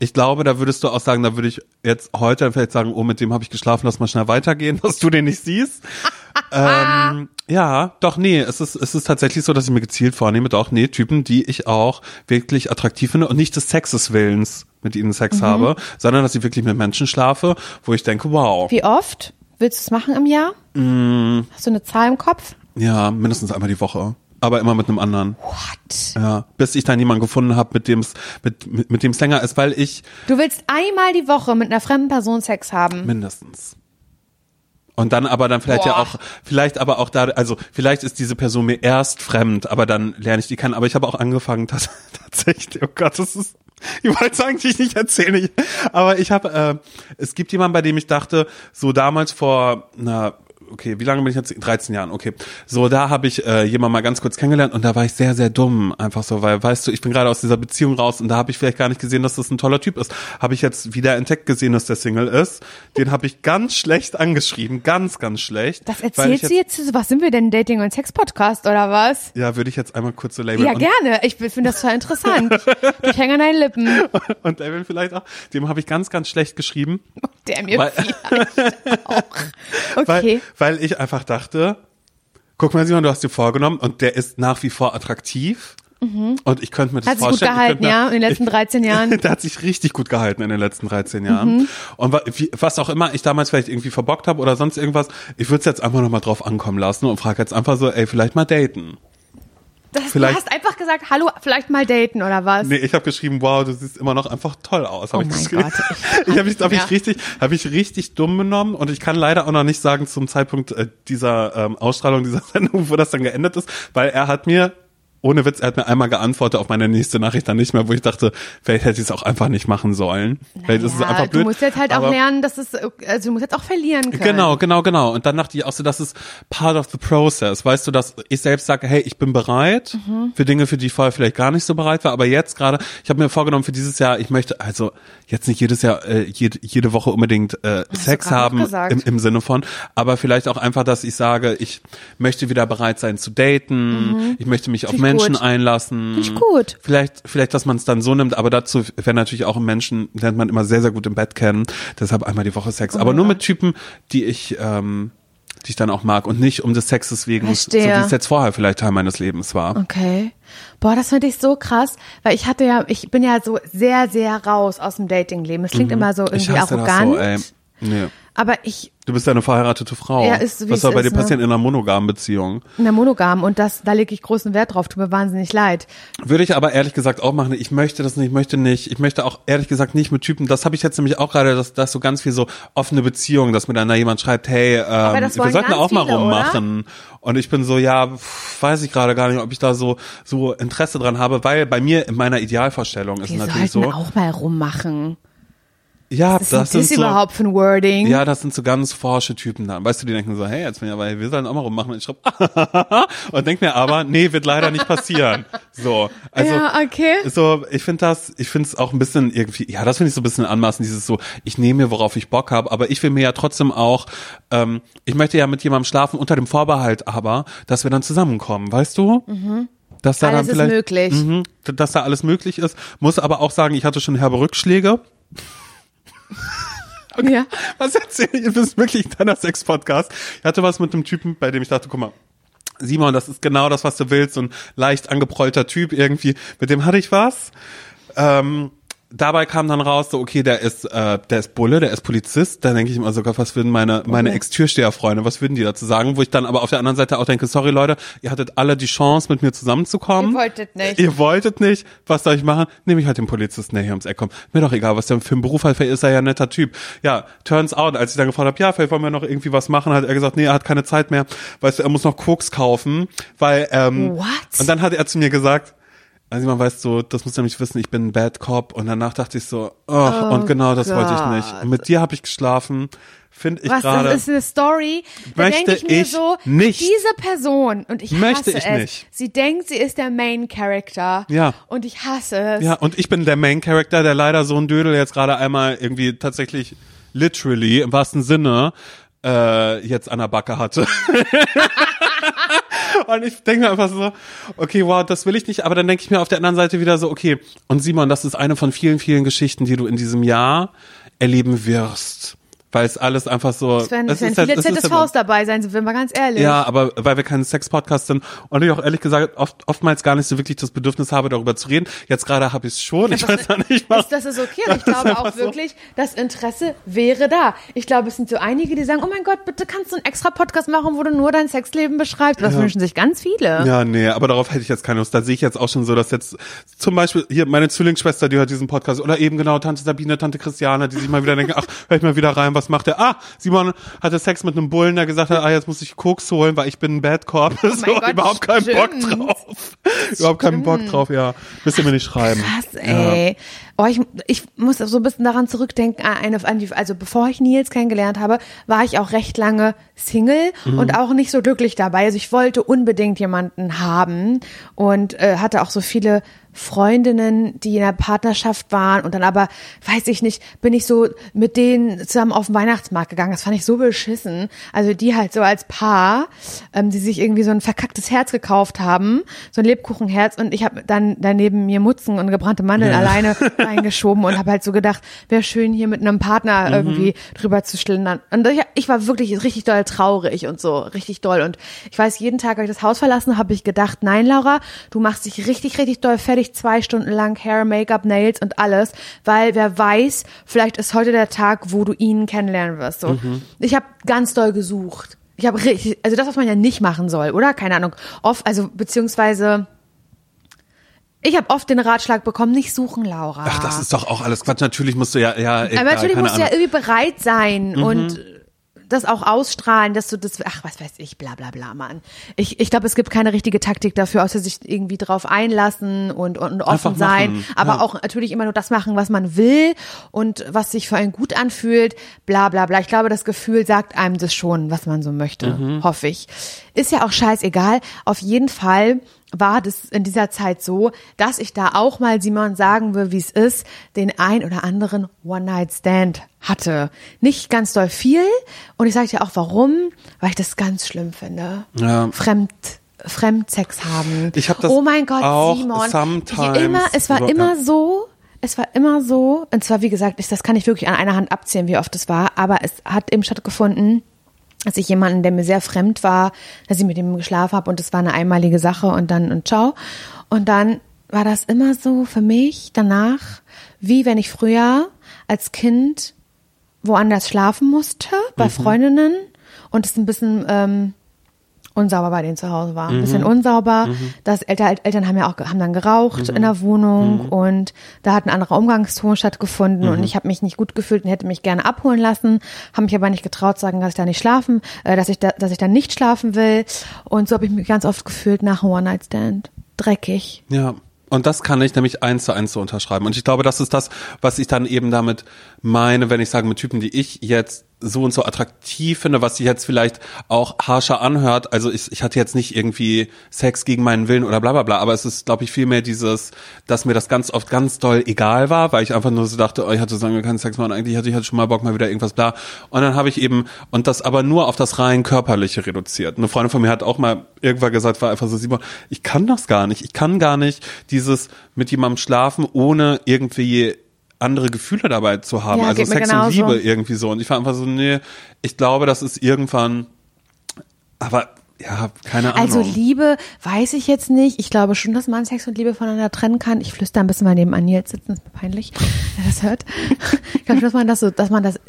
[0.00, 3.02] Ich glaube, da würdest du auch sagen, da würde ich jetzt heute vielleicht sagen, oh,
[3.02, 5.82] mit dem habe ich geschlafen, lass mal schnell weitergehen, dass du den nicht siehst.
[6.52, 10.48] ähm, ja, doch, nee, es ist, es ist tatsächlich so, dass ich mir gezielt vornehme,
[10.48, 14.96] doch, nee, Typen, die ich auch wirklich attraktiv finde und nicht des Sexes Willens mit
[14.96, 18.84] ihnen Sex habe, sondern dass ich wirklich mit Menschen schlafe, wo ich denke, wow, Wie
[18.84, 20.52] oft willst du es machen im Jahr?
[20.74, 21.46] Mm.
[21.52, 22.54] Hast du eine Zahl im Kopf?
[22.76, 24.14] ja, mindestens einmal die Woche.
[24.40, 25.36] Aber immer mit einem anderen.
[25.42, 26.14] What?
[26.14, 29.20] Ja, bis ich dann jemanden gefunden habe, mit dem es mit, mit, mit dem es
[29.20, 33.04] länger ist, weil ich Du willst einmal die Woche mit einer fremden Person Sex haben.
[33.06, 33.76] mindestens.
[34.96, 36.00] Und dann aber dann vielleicht ja Boah.
[36.02, 40.14] auch, vielleicht aber auch da, also vielleicht ist diese Person mir erst fremd, aber dann
[40.18, 40.74] lerne ich die kennen.
[40.74, 43.56] Aber ich habe auch angefangen, tats tatsächlich, oh Gott, das ist,
[44.02, 45.48] ich wollte es eigentlich nicht erzählen,
[45.92, 50.34] aber ich habe, äh, es gibt jemanden, bei dem ich dachte, so damals vor, na,
[50.70, 51.54] okay, wie lange bin ich jetzt?
[51.58, 52.32] 13 Jahren, okay.
[52.66, 55.34] So, da habe ich äh, jemanden mal ganz kurz kennengelernt und da war ich sehr,
[55.34, 58.28] sehr dumm, einfach so, weil, weißt du, ich bin gerade aus dieser Beziehung raus und
[58.28, 60.14] da habe ich vielleicht gar nicht gesehen, dass das ein toller Typ ist.
[60.40, 62.62] Habe ich jetzt wieder entdeckt gesehen, dass der Single ist.
[62.96, 65.88] Den habe ich ganz schlecht angeschrieben, ganz, ganz schlecht.
[65.88, 66.94] Das erzählst du jetzt?
[66.94, 69.32] Was sind wir denn, Dating- und Sex-Podcast oder was?
[69.34, 70.66] Ja, würde ich jetzt einmal kurz so labeln.
[70.66, 71.20] Ja, gerne.
[71.22, 72.54] Ich finde das total interessant.
[73.02, 73.88] ich hänge an deinen Lippen.
[74.42, 75.22] und labeln vielleicht auch.
[75.52, 77.00] Dem habe ich ganz, ganz schlecht geschrieben.
[77.46, 79.22] Der mir Weil- vielleicht auch.
[79.96, 80.40] Okay.
[80.58, 81.76] Weil, weil ich einfach dachte,
[82.58, 85.76] guck mal, Simon, du hast dir vorgenommen und der ist nach wie vor attraktiv.
[86.02, 87.10] Und ich könnte mir das Mhm.
[87.10, 87.52] Hat sich gut vorstellen.
[87.54, 89.10] gehalten, ja, in den letzten 13 Jahren.
[89.20, 91.58] Der hat sich richtig gut gehalten in den letzten 13 Jahren.
[91.58, 91.68] Mhm.
[91.98, 92.14] Und
[92.58, 95.66] was auch immer ich damals vielleicht irgendwie verbockt habe oder sonst irgendwas, ich würde es
[95.66, 98.96] jetzt einfach nochmal drauf ankommen lassen und frage jetzt einfach so, ey, vielleicht mal daten.
[99.92, 102.66] Das, du hast einfach gesagt, hallo, vielleicht mal daten oder was?
[102.68, 105.12] Nee, ich habe geschrieben, wow, du siehst immer noch einfach toll aus.
[105.12, 105.62] Hab Oh ich mein geschrieben.
[105.62, 105.72] Gott,
[106.26, 106.84] Ich habe mich, hab Ja.
[106.84, 110.06] ich richtig, habe ich richtig dumm benommen und ich kann leider auch noch nicht sagen
[110.06, 114.26] zum Zeitpunkt äh, dieser ähm, Ausstrahlung dieser Sendung, wo das dann geendet ist, weil er
[114.28, 114.72] hat mir
[115.22, 117.92] ohne Witz, er hat mir einmal geantwortet auf meine nächste Nachricht dann nicht mehr, wo
[117.92, 120.38] ich dachte, vielleicht hätte ich es auch einfach nicht machen sollen.
[120.64, 121.42] Vielleicht ist es einfach blöd.
[121.44, 124.22] du musst jetzt halt auch lernen, dass es, also du musst jetzt auch verlieren können.
[124.22, 125.12] Genau, genau, genau.
[125.12, 126.16] Und dann dachte ich auch so, das ist
[126.48, 127.64] part of the process.
[127.64, 130.32] Weißt du, dass ich selbst sage, hey, ich bin bereit Mhm.
[130.34, 132.12] für Dinge, für die ich vorher vielleicht gar nicht so bereit war.
[132.12, 134.92] Aber jetzt gerade, ich habe mir vorgenommen für dieses Jahr, ich möchte also
[135.30, 139.40] jetzt nicht jedes Jahr, äh, jede, jede Woche unbedingt äh, Sex haben im, im Sinne
[139.40, 141.80] von, aber vielleicht auch einfach, dass ich sage, ich
[142.18, 144.36] möchte wieder bereit sein zu daten.
[144.38, 144.96] Ich möchte mich auf Mhm.
[144.96, 145.42] ich Menschen gut.
[145.42, 146.14] einlassen.
[146.14, 146.78] Finde ich gut.
[146.82, 150.36] Vielleicht, vielleicht, dass man es dann so nimmt, aber dazu wäre natürlich auch Menschen, lernt
[150.36, 151.64] man immer sehr, sehr gut im Bett kennen.
[151.98, 152.96] Deshalb einmal die Woche Sex.
[152.96, 153.74] aber nur mit Typen,
[154.12, 155.10] die ich, ähm,
[155.66, 157.96] die ich dann auch mag und nicht um des Sexes wegen, so Verstehe.
[157.98, 159.76] wie es jetzt vorher vielleicht Teil meines Lebens war.
[159.76, 160.32] Okay.
[160.80, 164.08] Boah, das finde ich so krass, weil ich hatte ja, ich bin ja so sehr,
[164.08, 165.64] sehr raus aus dem Datingleben.
[165.66, 166.28] Es klingt immer so Mhm.
[166.34, 167.14] Ich irgendwie hasse arrogant.
[167.14, 167.38] das so, ey.
[167.82, 168.06] Nee.
[168.34, 170.24] Aber ich, Du bist ja eine verheiratete Frau.
[170.24, 171.46] Ja, ist wie Was soll bei ist, dir passieren ne?
[171.46, 172.62] in einer monogamen Beziehung?
[172.78, 175.88] in der Monogam und das, da lege ich großen Wert drauf, tut mir wahnsinnig leid.
[176.24, 177.52] Würde ich aber ehrlich gesagt auch machen.
[177.52, 178.88] Ich möchte das nicht, ich möchte nicht.
[178.92, 180.46] Ich möchte auch ehrlich gesagt nicht mit Typen.
[180.46, 183.52] Das habe ich jetzt nämlich auch gerade, dass, dass so ganz viel so offene Beziehungen,
[183.52, 186.84] dass mir dann da jemand schreibt, hey, ähm, wir sollten auch mal viele, rummachen.
[187.18, 189.96] Und ich bin so, ja, pff, weiß ich gerade gar nicht, ob ich da so
[190.24, 193.90] so Interesse dran habe, weil bei mir in meiner Idealvorstellung ist es Wir natürlich sollten
[193.90, 193.96] so.
[193.96, 195.16] auch mal rummachen.
[196.12, 197.02] Ja, Was das ist das sind so.
[197.02, 198.08] überhaupt für ein Wording?
[198.08, 199.84] Ja, das sind so ganz forsche Typen dann.
[199.84, 201.92] Weißt du, die denken so, hey, jetzt bin ich aber, wir sollen auch mal rummachen.
[201.92, 202.18] Und ich schreibe,
[203.32, 205.44] und denk mir aber, nee, wird leider nicht passieren.
[205.72, 207.14] So, also ja, okay.
[207.28, 210.14] so, ich finde das, ich finde es auch ein bisschen irgendwie, ja, das finde ich
[210.14, 213.00] so ein bisschen anmaßen, dieses so, ich nehme mir, worauf ich Bock habe, aber ich
[213.02, 214.06] will mir ja trotzdem auch,
[214.50, 218.72] ähm, ich möchte ja mit jemandem schlafen, unter dem Vorbehalt aber, dass wir dann zusammenkommen,
[218.72, 219.24] weißt du?
[220.02, 220.36] Dass da Mhm.
[220.36, 221.12] Alles dann ist möglich.
[221.12, 222.76] Mhm, dass da alles möglich ist.
[222.98, 225.00] Muss aber auch sagen, ich hatte schon herbe Rückschläge.
[227.24, 227.44] Ja.
[227.76, 228.44] Was erzähle ich?
[228.44, 230.12] Das ist wirklich ein deiner Sex-Podcast.
[230.38, 232.12] Ich hatte was mit einem Typen, bei dem ich dachte, guck mal,
[232.78, 234.34] Simon, das ist genau das, was du willst.
[234.34, 236.34] So ein leicht angeprollter Typ irgendwie.
[236.60, 237.50] Mit dem hatte ich was.
[238.16, 238.70] Ähm,
[239.12, 242.64] dabei kam dann raus, so okay, der ist, äh, der ist Bulle, der ist Polizist.
[242.64, 246.16] Da denke ich immer sogar, was würden meine meine Ex-Türsteher-Freunde, was würden die dazu sagen?
[246.16, 248.76] Wo ich dann aber auf der anderen Seite auch denke, sorry Leute, ihr hattet alle
[248.76, 250.32] die Chance, mit mir zusammenzukommen.
[250.32, 250.98] Ihr wolltet nicht.
[250.98, 251.86] Ihr wolltet nicht.
[252.06, 252.66] Was soll ich machen?
[252.84, 254.32] Nehme ich halt den Polizisten, der hier ums Eck kommt.
[254.52, 256.48] Mir doch egal, was der für ein Beruf hat, vielleicht ist er ja ein netter
[256.48, 256.76] Typ.
[257.02, 259.68] Ja, turns out, als ich dann gefragt habe, ja, vielleicht wollen wir noch irgendwie was
[259.68, 261.26] machen, hat er gesagt, nee, er hat keine Zeit mehr.
[261.60, 264.26] Weißt du, er muss noch Koks kaufen, weil, ähm, What?
[264.58, 265.74] und dann hat er zu mir gesagt,
[266.30, 269.14] also man weiß so, das muss nämlich wissen, ich bin ein Bad Cop und danach
[269.14, 271.62] dachte ich so, oh, und genau das wollte ich nicht.
[271.62, 272.88] Und mit dir habe ich geschlafen,
[273.30, 274.10] finde ich Was, gerade.
[274.10, 275.02] das ist eine Story,
[275.34, 276.80] da denke ich mir ich so, nicht.
[276.80, 279.06] diese Person, und ich Möchte hasse ich es, nicht.
[279.10, 281.26] sie denkt, sie ist der Main Character.
[281.28, 281.52] Ja.
[281.66, 282.64] Und ich hasse es.
[282.64, 285.78] Ja, und ich bin der Main Character, der leider so ein Dödel jetzt gerade einmal
[285.80, 286.76] irgendwie tatsächlich
[287.12, 288.72] literally im wahrsten Sinne
[289.24, 290.86] äh, jetzt an der Backe hatte.
[293.06, 294.12] und ich denke mir einfach so,
[294.56, 296.80] okay, wow, das will ich nicht, aber dann denke ich mir auf der anderen Seite
[296.80, 299.96] wieder so, okay, und Simon, das ist eine von vielen, vielen Geschichten, die du in
[299.96, 300.72] diesem Jahr
[301.18, 302.36] erleben wirst.
[302.72, 303.78] Weil es alles einfach so.
[303.78, 306.12] Es werden, es werden ist viele halt- halt- ZSVs dabei sein, sind wir mal ganz
[306.16, 306.40] ehrlich.
[306.42, 310.14] ja, aber weil wir kein Sex-Podcast sind und ich auch ehrlich gesagt oft, oftmals gar
[310.14, 311.88] nicht so wirklich das Bedürfnis habe, darüber zu reden.
[312.08, 313.10] Jetzt gerade habe ich es schon.
[313.12, 314.00] Ich weiß noch nicht was.
[314.02, 314.62] Ist, das ist okay.
[314.70, 315.38] Und ich glaube auch so.
[315.38, 317.54] wirklich, das Interesse wäre da.
[317.74, 320.04] Ich glaube, es sind so einige, die sagen, oh mein Gott, bitte kannst du einen
[320.04, 322.40] extra Podcast machen, wo du nur dein Sexleben beschreibst.
[322.40, 323.66] Das wünschen sich ganz viele.
[323.66, 325.12] Ja, nee, aber darauf hätte ich jetzt keine Lust.
[325.12, 326.36] Da sehe ich jetzt auch schon so, dass jetzt
[326.78, 330.38] zum Beispiel hier meine Zwillingsschwester, die hört diesen Podcast, oder eben genau Tante Sabine, Tante
[330.38, 333.00] Christiane, die sich mal wieder denken, ach, hör ich mal wieder rein, was macht der?
[333.00, 336.30] Ah, Simon hatte Sex mit einem Bullen, der gesagt hat, ah, jetzt muss ich Koks
[336.30, 337.54] holen, weil ich bin ein Bad Cop.
[337.62, 339.28] so, Oh Gott, überhaupt keinen Bock stimmt.
[339.28, 339.76] drauf.
[340.18, 341.34] überhaupt keinen Bock drauf, ja.
[341.64, 342.42] Müsst ihr mir nicht schreiben.
[342.42, 343.36] Krass, ey.
[343.82, 346.38] Oh, ich, ich muss so ein bisschen daran zurückdenken, an eine,
[346.76, 350.78] also bevor ich Nils kennengelernt habe, war ich auch recht lange Single Mhm.
[350.78, 352.04] und auch nicht so glücklich dabei.
[352.04, 354.40] Also ich wollte unbedingt jemanden haben
[354.74, 356.22] und äh, hatte auch so viele
[356.52, 359.48] Freundinnen, die in der Partnerschaft waren und dann aber,
[359.86, 363.32] weiß ich nicht, bin ich so mit denen zusammen auf den Weihnachtsmarkt gegangen.
[363.32, 364.48] Das fand ich so beschissen.
[364.72, 366.26] Also die halt so als Paar,
[366.72, 369.22] ähm, die sich irgendwie so ein verkacktes Herz gekauft haben,
[369.52, 372.98] so ein Lebkuchenherz und ich habe dann daneben mir Mutzen und gebrannte Mandeln Ja.
[372.98, 373.36] alleine
[373.70, 376.74] reingeschoben und habe halt so gedacht, wäre schön hier mit einem Partner Mhm.
[376.74, 378.20] irgendwie drüber zu schlendern.
[378.30, 381.40] Und ich, ich war wirklich richtig doll traurig und so, richtig doll.
[381.42, 381.56] Und
[381.90, 384.60] ich weiß, jeden Tag, als ich das Haus verlassen habe, ich gedacht, nein, Laura,
[384.90, 388.92] du machst dich richtig, richtig doll fertig, zwei Stunden lang Hair, Make-up, Nails und alles,
[389.24, 393.00] weil wer weiß, vielleicht ist heute der Tag, wo du ihn kennenlernen wirst.
[393.00, 393.10] So.
[393.10, 393.42] Mhm.
[393.58, 395.16] Ich habe ganz doll gesucht.
[395.36, 397.54] Ich habe richtig, also das, was man ja nicht machen soll, oder?
[397.54, 397.94] Keine Ahnung.
[398.22, 399.66] Oft, also beziehungsweise
[401.22, 403.44] ich habe oft den Ratschlag bekommen, nicht suchen, Laura.
[403.46, 404.60] Ach, das ist doch auch alles Quatsch.
[404.60, 406.58] Natürlich musst du ja, ja, Aber natürlich musst du ja Ahnung.
[406.58, 406.64] Mhm.
[406.64, 408.18] irgendwie bereit sein und
[408.88, 412.00] das auch ausstrahlen, dass du das, ach, was weiß ich, bla bla bla, Mann.
[412.34, 416.38] Ich, ich glaube, es gibt keine richtige Taktik dafür, außer sich irgendwie drauf einlassen und,
[416.38, 417.44] und offen sein.
[417.54, 417.80] Aber ja.
[417.82, 419.74] auch natürlich immer nur das machen, was man will
[420.10, 421.94] und was sich für einen gut anfühlt,
[422.26, 422.80] bla bla bla.
[422.80, 425.84] Ich glaube, das Gefühl sagt einem das schon, was man so möchte, Mhm.
[425.84, 426.26] hoffe ich.
[426.74, 427.80] Ist ja auch scheißegal.
[428.04, 428.98] Auf jeden Fall
[429.36, 433.18] war das in dieser Zeit so, dass ich da auch mal Simon sagen will, wie
[433.18, 436.90] es ist, den ein oder anderen One-Night-Stand hatte.
[437.20, 438.24] Nicht ganz doll viel
[438.76, 441.64] und ich sage dir auch warum, weil ich das ganz schlimm finde.
[441.74, 442.10] Ja.
[442.12, 442.52] Fremd
[443.06, 444.30] Fremdsex haben.
[444.34, 445.88] Ich hab das oh mein Gott, auch Simon.
[445.88, 448.08] sometimes Ich immer, es war immer so,
[448.42, 451.16] es war immer so, und zwar wie gesagt, ich, das kann ich wirklich an einer
[451.16, 454.02] Hand abzählen, wie oft es war, aber es hat eben stattgefunden,
[454.64, 456.32] dass ich jemanden, der mir sehr fremd war,
[456.68, 459.48] dass ich mit ihm geschlafen habe und es war eine einmalige Sache und dann und
[459.48, 459.74] ciao.
[460.28, 463.42] Und dann war das immer so für mich danach,
[463.80, 464.88] wie wenn ich früher
[465.26, 466.14] als Kind
[466.82, 468.50] woanders schlafen musste, bei Mhm.
[468.50, 469.14] Freundinnen
[469.70, 470.94] und es ein bisschen ähm,
[471.80, 472.88] unsauber bei denen zu Hause war.
[472.90, 473.00] Ein Mhm.
[473.00, 473.88] bisschen unsauber.
[474.24, 476.36] Das Eltern, Eltern haben ja auch haben dann geraucht Mhm.
[476.36, 479.92] in der Wohnung und da hat ein anderer Umgangston stattgefunden Mhm.
[479.98, 482.40] und ich habe mich nicht gut gefühlt und hätte mich gerne abholen lassen,
[482.72, 485.18] habe mich aber nicht getraut zu sagen, dass ich da nicht schlafen, äh, dass ich
[485.18, 486.64] da, dass ich da nicht schlafen will
[487.04, 489.50] und so habe ich mich ganz oft gefühlt nach einem One Night Stand.
[489.76, 490.44] Dreckig.
[490.50, 490.74] Ja.
[491.12, 493.04] Und das kann ich nämlich eins zu eins so unterschreiben.
[493.04, 495.24] Und ich glaube, das ist das, was ich dann eben damit
[495.60, 499.36] meine, wenn ich sage, mit Typen, die ich jetzt so und so attraktiv finde, was
[499.36, 501.52] sich jetzt vielleicht auch harscher anhört.
[501.52, 504.78] Also ich, ich hatte jetzt nicht irgendwie Sex gegen meinen Willen oder bla bla bla,
[504.78, 506.30] aber es ist, glaube ich, vielmehr dieses,
[506.66, 509.66] dass mir das ganz oft ganz doll egal war, weil ich einfach nur so dachte,
[509.66, 511.62] oh, ich hatte so lange keinen Sex machen, eigentlich hatte ich hatte schon mal Bock,
[511.62, 512.34] mal wieder irgendwas bla.
[512.68, 516.18] Und dann habe ich eben, und das aber nur auf das rein körperliche reduziert.
[516.18, 519.26] Eine Freundin von mir hat auch mal irgendwann gesagt, war einfach so, Simon, ich kann
[519.26, 519.82] das gar nicht.
[519.82, 523.76] Ich kann gar nicht dieses mit jemandem schlafen, ohne irgendwie
[524.20, 525.62] andere Gefühle dabei zu haben.
[525.62, 526.30] Ja, also Sex und genauso.
[526.30, 527.10] Liebe irgendwie so.
[527.10, 527.98] Und ich war einfach so, nee,
[528.42, 529.86] ich glaube, das ist irgendwann,
[530.98, 531.30] aber
[531.60, 532.40] ja, keine Ahnung.
[532.40, 534.38] Also Liebe weiß ich jetzt nicht.
[534.40, 536.60] Ich glaube schon, dass man Sex und Liebe voneinander trennen kann.
[536.60, 538.72] Ich flüster ein bisschen mal neben Nils sitzen, ist mir peinlich,
[539.16, 539.64] wer das hört.
[540.34, 541.60] Ich glaube, dass man das so, dass man das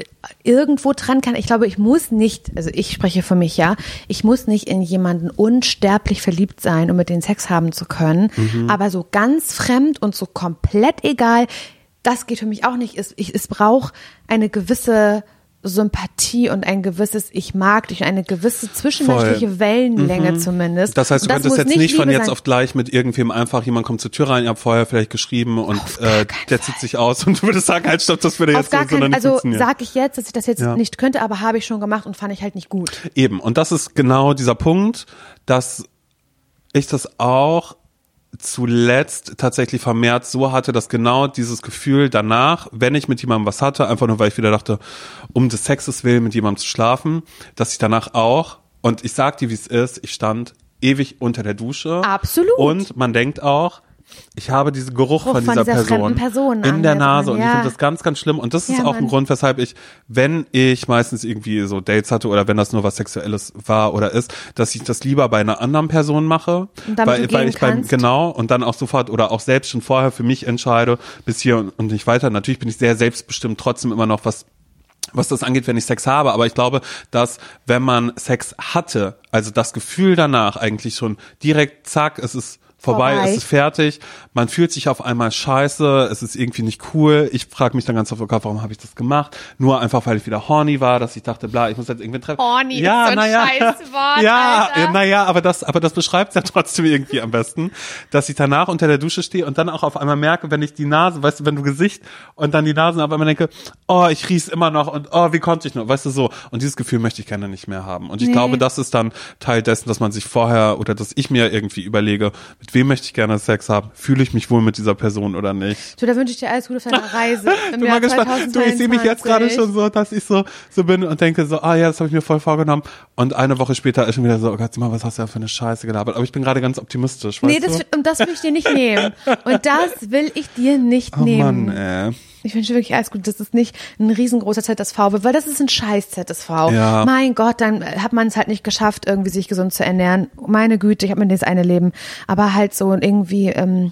[0.43, 1.35] irgendwo trennen kann.
[1.35, 3.75] Ich glaube, ich muss nicht, also ich spreche für mich, ja,
[4.07, 8.31] ich muss nicht in jemanden unsterblich verliebt sein, um mit denen Sex haben zu können.
[8.37, 8.69] Mhm.
[8.69, 11.47] Aber so ganz fremd und so komplett egal,
[12.03, 12.97] das geht für mich auch nicht.
[12.97, 13.93] Es, ich, es braucht
[14.27, 15.23] eine gewisse
[15.63, 19.59] Sympathie und ein gewisses Ich mag dich, eine gewisse zwischenmenschliche Voll.
[19.59, 20.97] Wellenlänge zumindest.
[20.97, 22.31] Das heißt, du könntest muss jetzt nicht von jetzt sein.
[22.31, 25.59] auf gleich mit irgendwem einfach, jemand kommt zur Tür rein, ihr habt vorher vielleicht geschrieben
[25.63, 28.61] und äh, der zieht sich aus und du würdest sagen, halt stopp, das würde auf
[28.63, 30.75] jetzt gar so nicht also sag ich jetzt, dass ich das jetzt Ja.
[30.75, 32.91] nicht könnte, aber habe ich schon gemacht und fand ich halt nicht gut.
[33.13, 35.05] Eben, und das ist genau dieser Punkt,
[35.45, 35.83] dass
[36.73, 37.75] ich das auch
[38.37, 43.61] zuletzt tatsächlich vermehrt so hatte, dass genau dieses Gefühl danach, wenn ich mit jemandem was
[43.61, 44.79] hatte, einfach nur weil ich wieder dachte,
[45.33, 47.23] um des Sexes willen mit jemandem zu schlafen,
[47.55, 51.43] dass ich danach auch, und ich sag dir, wie es ist, ich stand ewig unter
[51.43, 52.01] der Dusche.
[52.03, 52.57] Absolut.
[52.57, 53.81] Und man denkt auch,
[54.35, 56.99] ich habe diesen Geruch Geruch von von dieser, dieser Person, fremden Person in der mir
[56.99, 57.51] Nase dran, und ich ja.
[57.51, 59.07] finde das ganz, ganz schlimm und das ist Ja, auch ein.
[59.07, 59.75] Grund, weshalb ich,
[60.07, 64.11] wenn ich meistens irgendwie so Dates hatte oder wenn das nur was Sexuelles war oder
[64.11, 68.29] ist, dass ich das lieber bei einer anderen Person mache, weil, weil ich beim genau
[68.29, 71.69] und dann auch sofort oder auch selbst schon vorher für mich entscheide, bis hier und,
[71.77, 72.29] und nicht weiter.
[72.29, 74.45] Natürlich bin ich sehr selbstbestimmt trotzdem immer noch was
[75.13, 76.31] was das angeht, wenn ich Sex habe.
[76.31, 81.87] Aber ich glaube, dass wenn man Sex hatte, also das Gefühl danach eigentlich schon direkt,
[81.87, 83.29] zack, es ist vorbei, Vorbei.
[83.29, 83.99] es ist fertig,
[84.33, 87.29] man fühlt sich auf einmal scheiße, es ist irgendwie nicht cool.
[87.31, 89.37] Ich frage mich dann ganz oft, oh warum habe ich das gemacht?
[89.59, 92.19] Nur einfach, weil ich wieder horny war, dass ich dachte, bla, ich muss jetzt irgendwie
[92.19, 92.41] treffen.
[92.41, 96.41] Horny ist ja, so ein naja, Scheißwort, Ja, naja, aber das, aber das beschreibt ja
[96.43, 97.71] trotzdem irgendwie am besten,
[98.09, 100.73] dass ich danach unter der Dusche stehe und dann auch auf einmal merke, wenn ich
[100.73, 102.01] die Nase, weißt du, wenn du Gesicht
[102.35, 103.49] und dann die Nase auf einmal denke,
[103.87, 106.31] oh, ich riech's immer noch und oh, wie konnte ich nur, weißt du so.
[106.49, 108.09] Und dieses Gefühl möchte ich gerne nicht mehr haben.
[108.09, 108.33] Und ich Nee.
[108.33, 111.81] glaube, das ist dann Teil dessen, dass man sich vorher oder dass ich mir irgendwie
[111.83, 113.91] überlege, mit mit wem möchte ich gerne Sex haben?
[113.93, 115.99] Fühle ich mich wohl mit dieser Person oder nicht?
[115.99, 117.49] So, da wünsche ich dir alles Gute auf deiner Reise.
[117.73, 118.55] Im bin Jahr mal gespannt.
[118.55, 119.55] Du, ich sehe mich jetzt gerade 2022.
[119.55, 122.13] schon so, dass ich so, so bin und denke so, ah ja, das habe ich
[122.13, 122.83] mir voll vorgenommen.
[123.15, 125.27] Und eine Woche später ist schon wieder so, oh Gott, mal, was hast du da
[125.27, 126.15] für eine Scheiße gelabert?
[126.15, 127.67] Aber ich bin gerade ganz optimistisch, Nee, du?
[127.67, 129.13] das, und das will ich dir nicht nehmen.
[129.43, 131.65] Und das will ich dir nicht oh nehmen.
[131.65, 132.15] Mann, ey.
[132.43, 135.61] Ich wünsche wirklich alles Gute, dass es nicht ein riesengroßer ZSV wird, weil das ist
[135.61, 136.49] ein scheiß ZSV.
[136.49, 137.03] Ja.
[137.05, 140.29] Mein Gott, dann hat man es halt nicht geschafft, irgendwie sich gesund zu ernähren.
[140.47, 141.91] Meine Güte, ich habe mir das eine Leben.
[142.27, 143.91] Aber halt so irgendwie, ähm,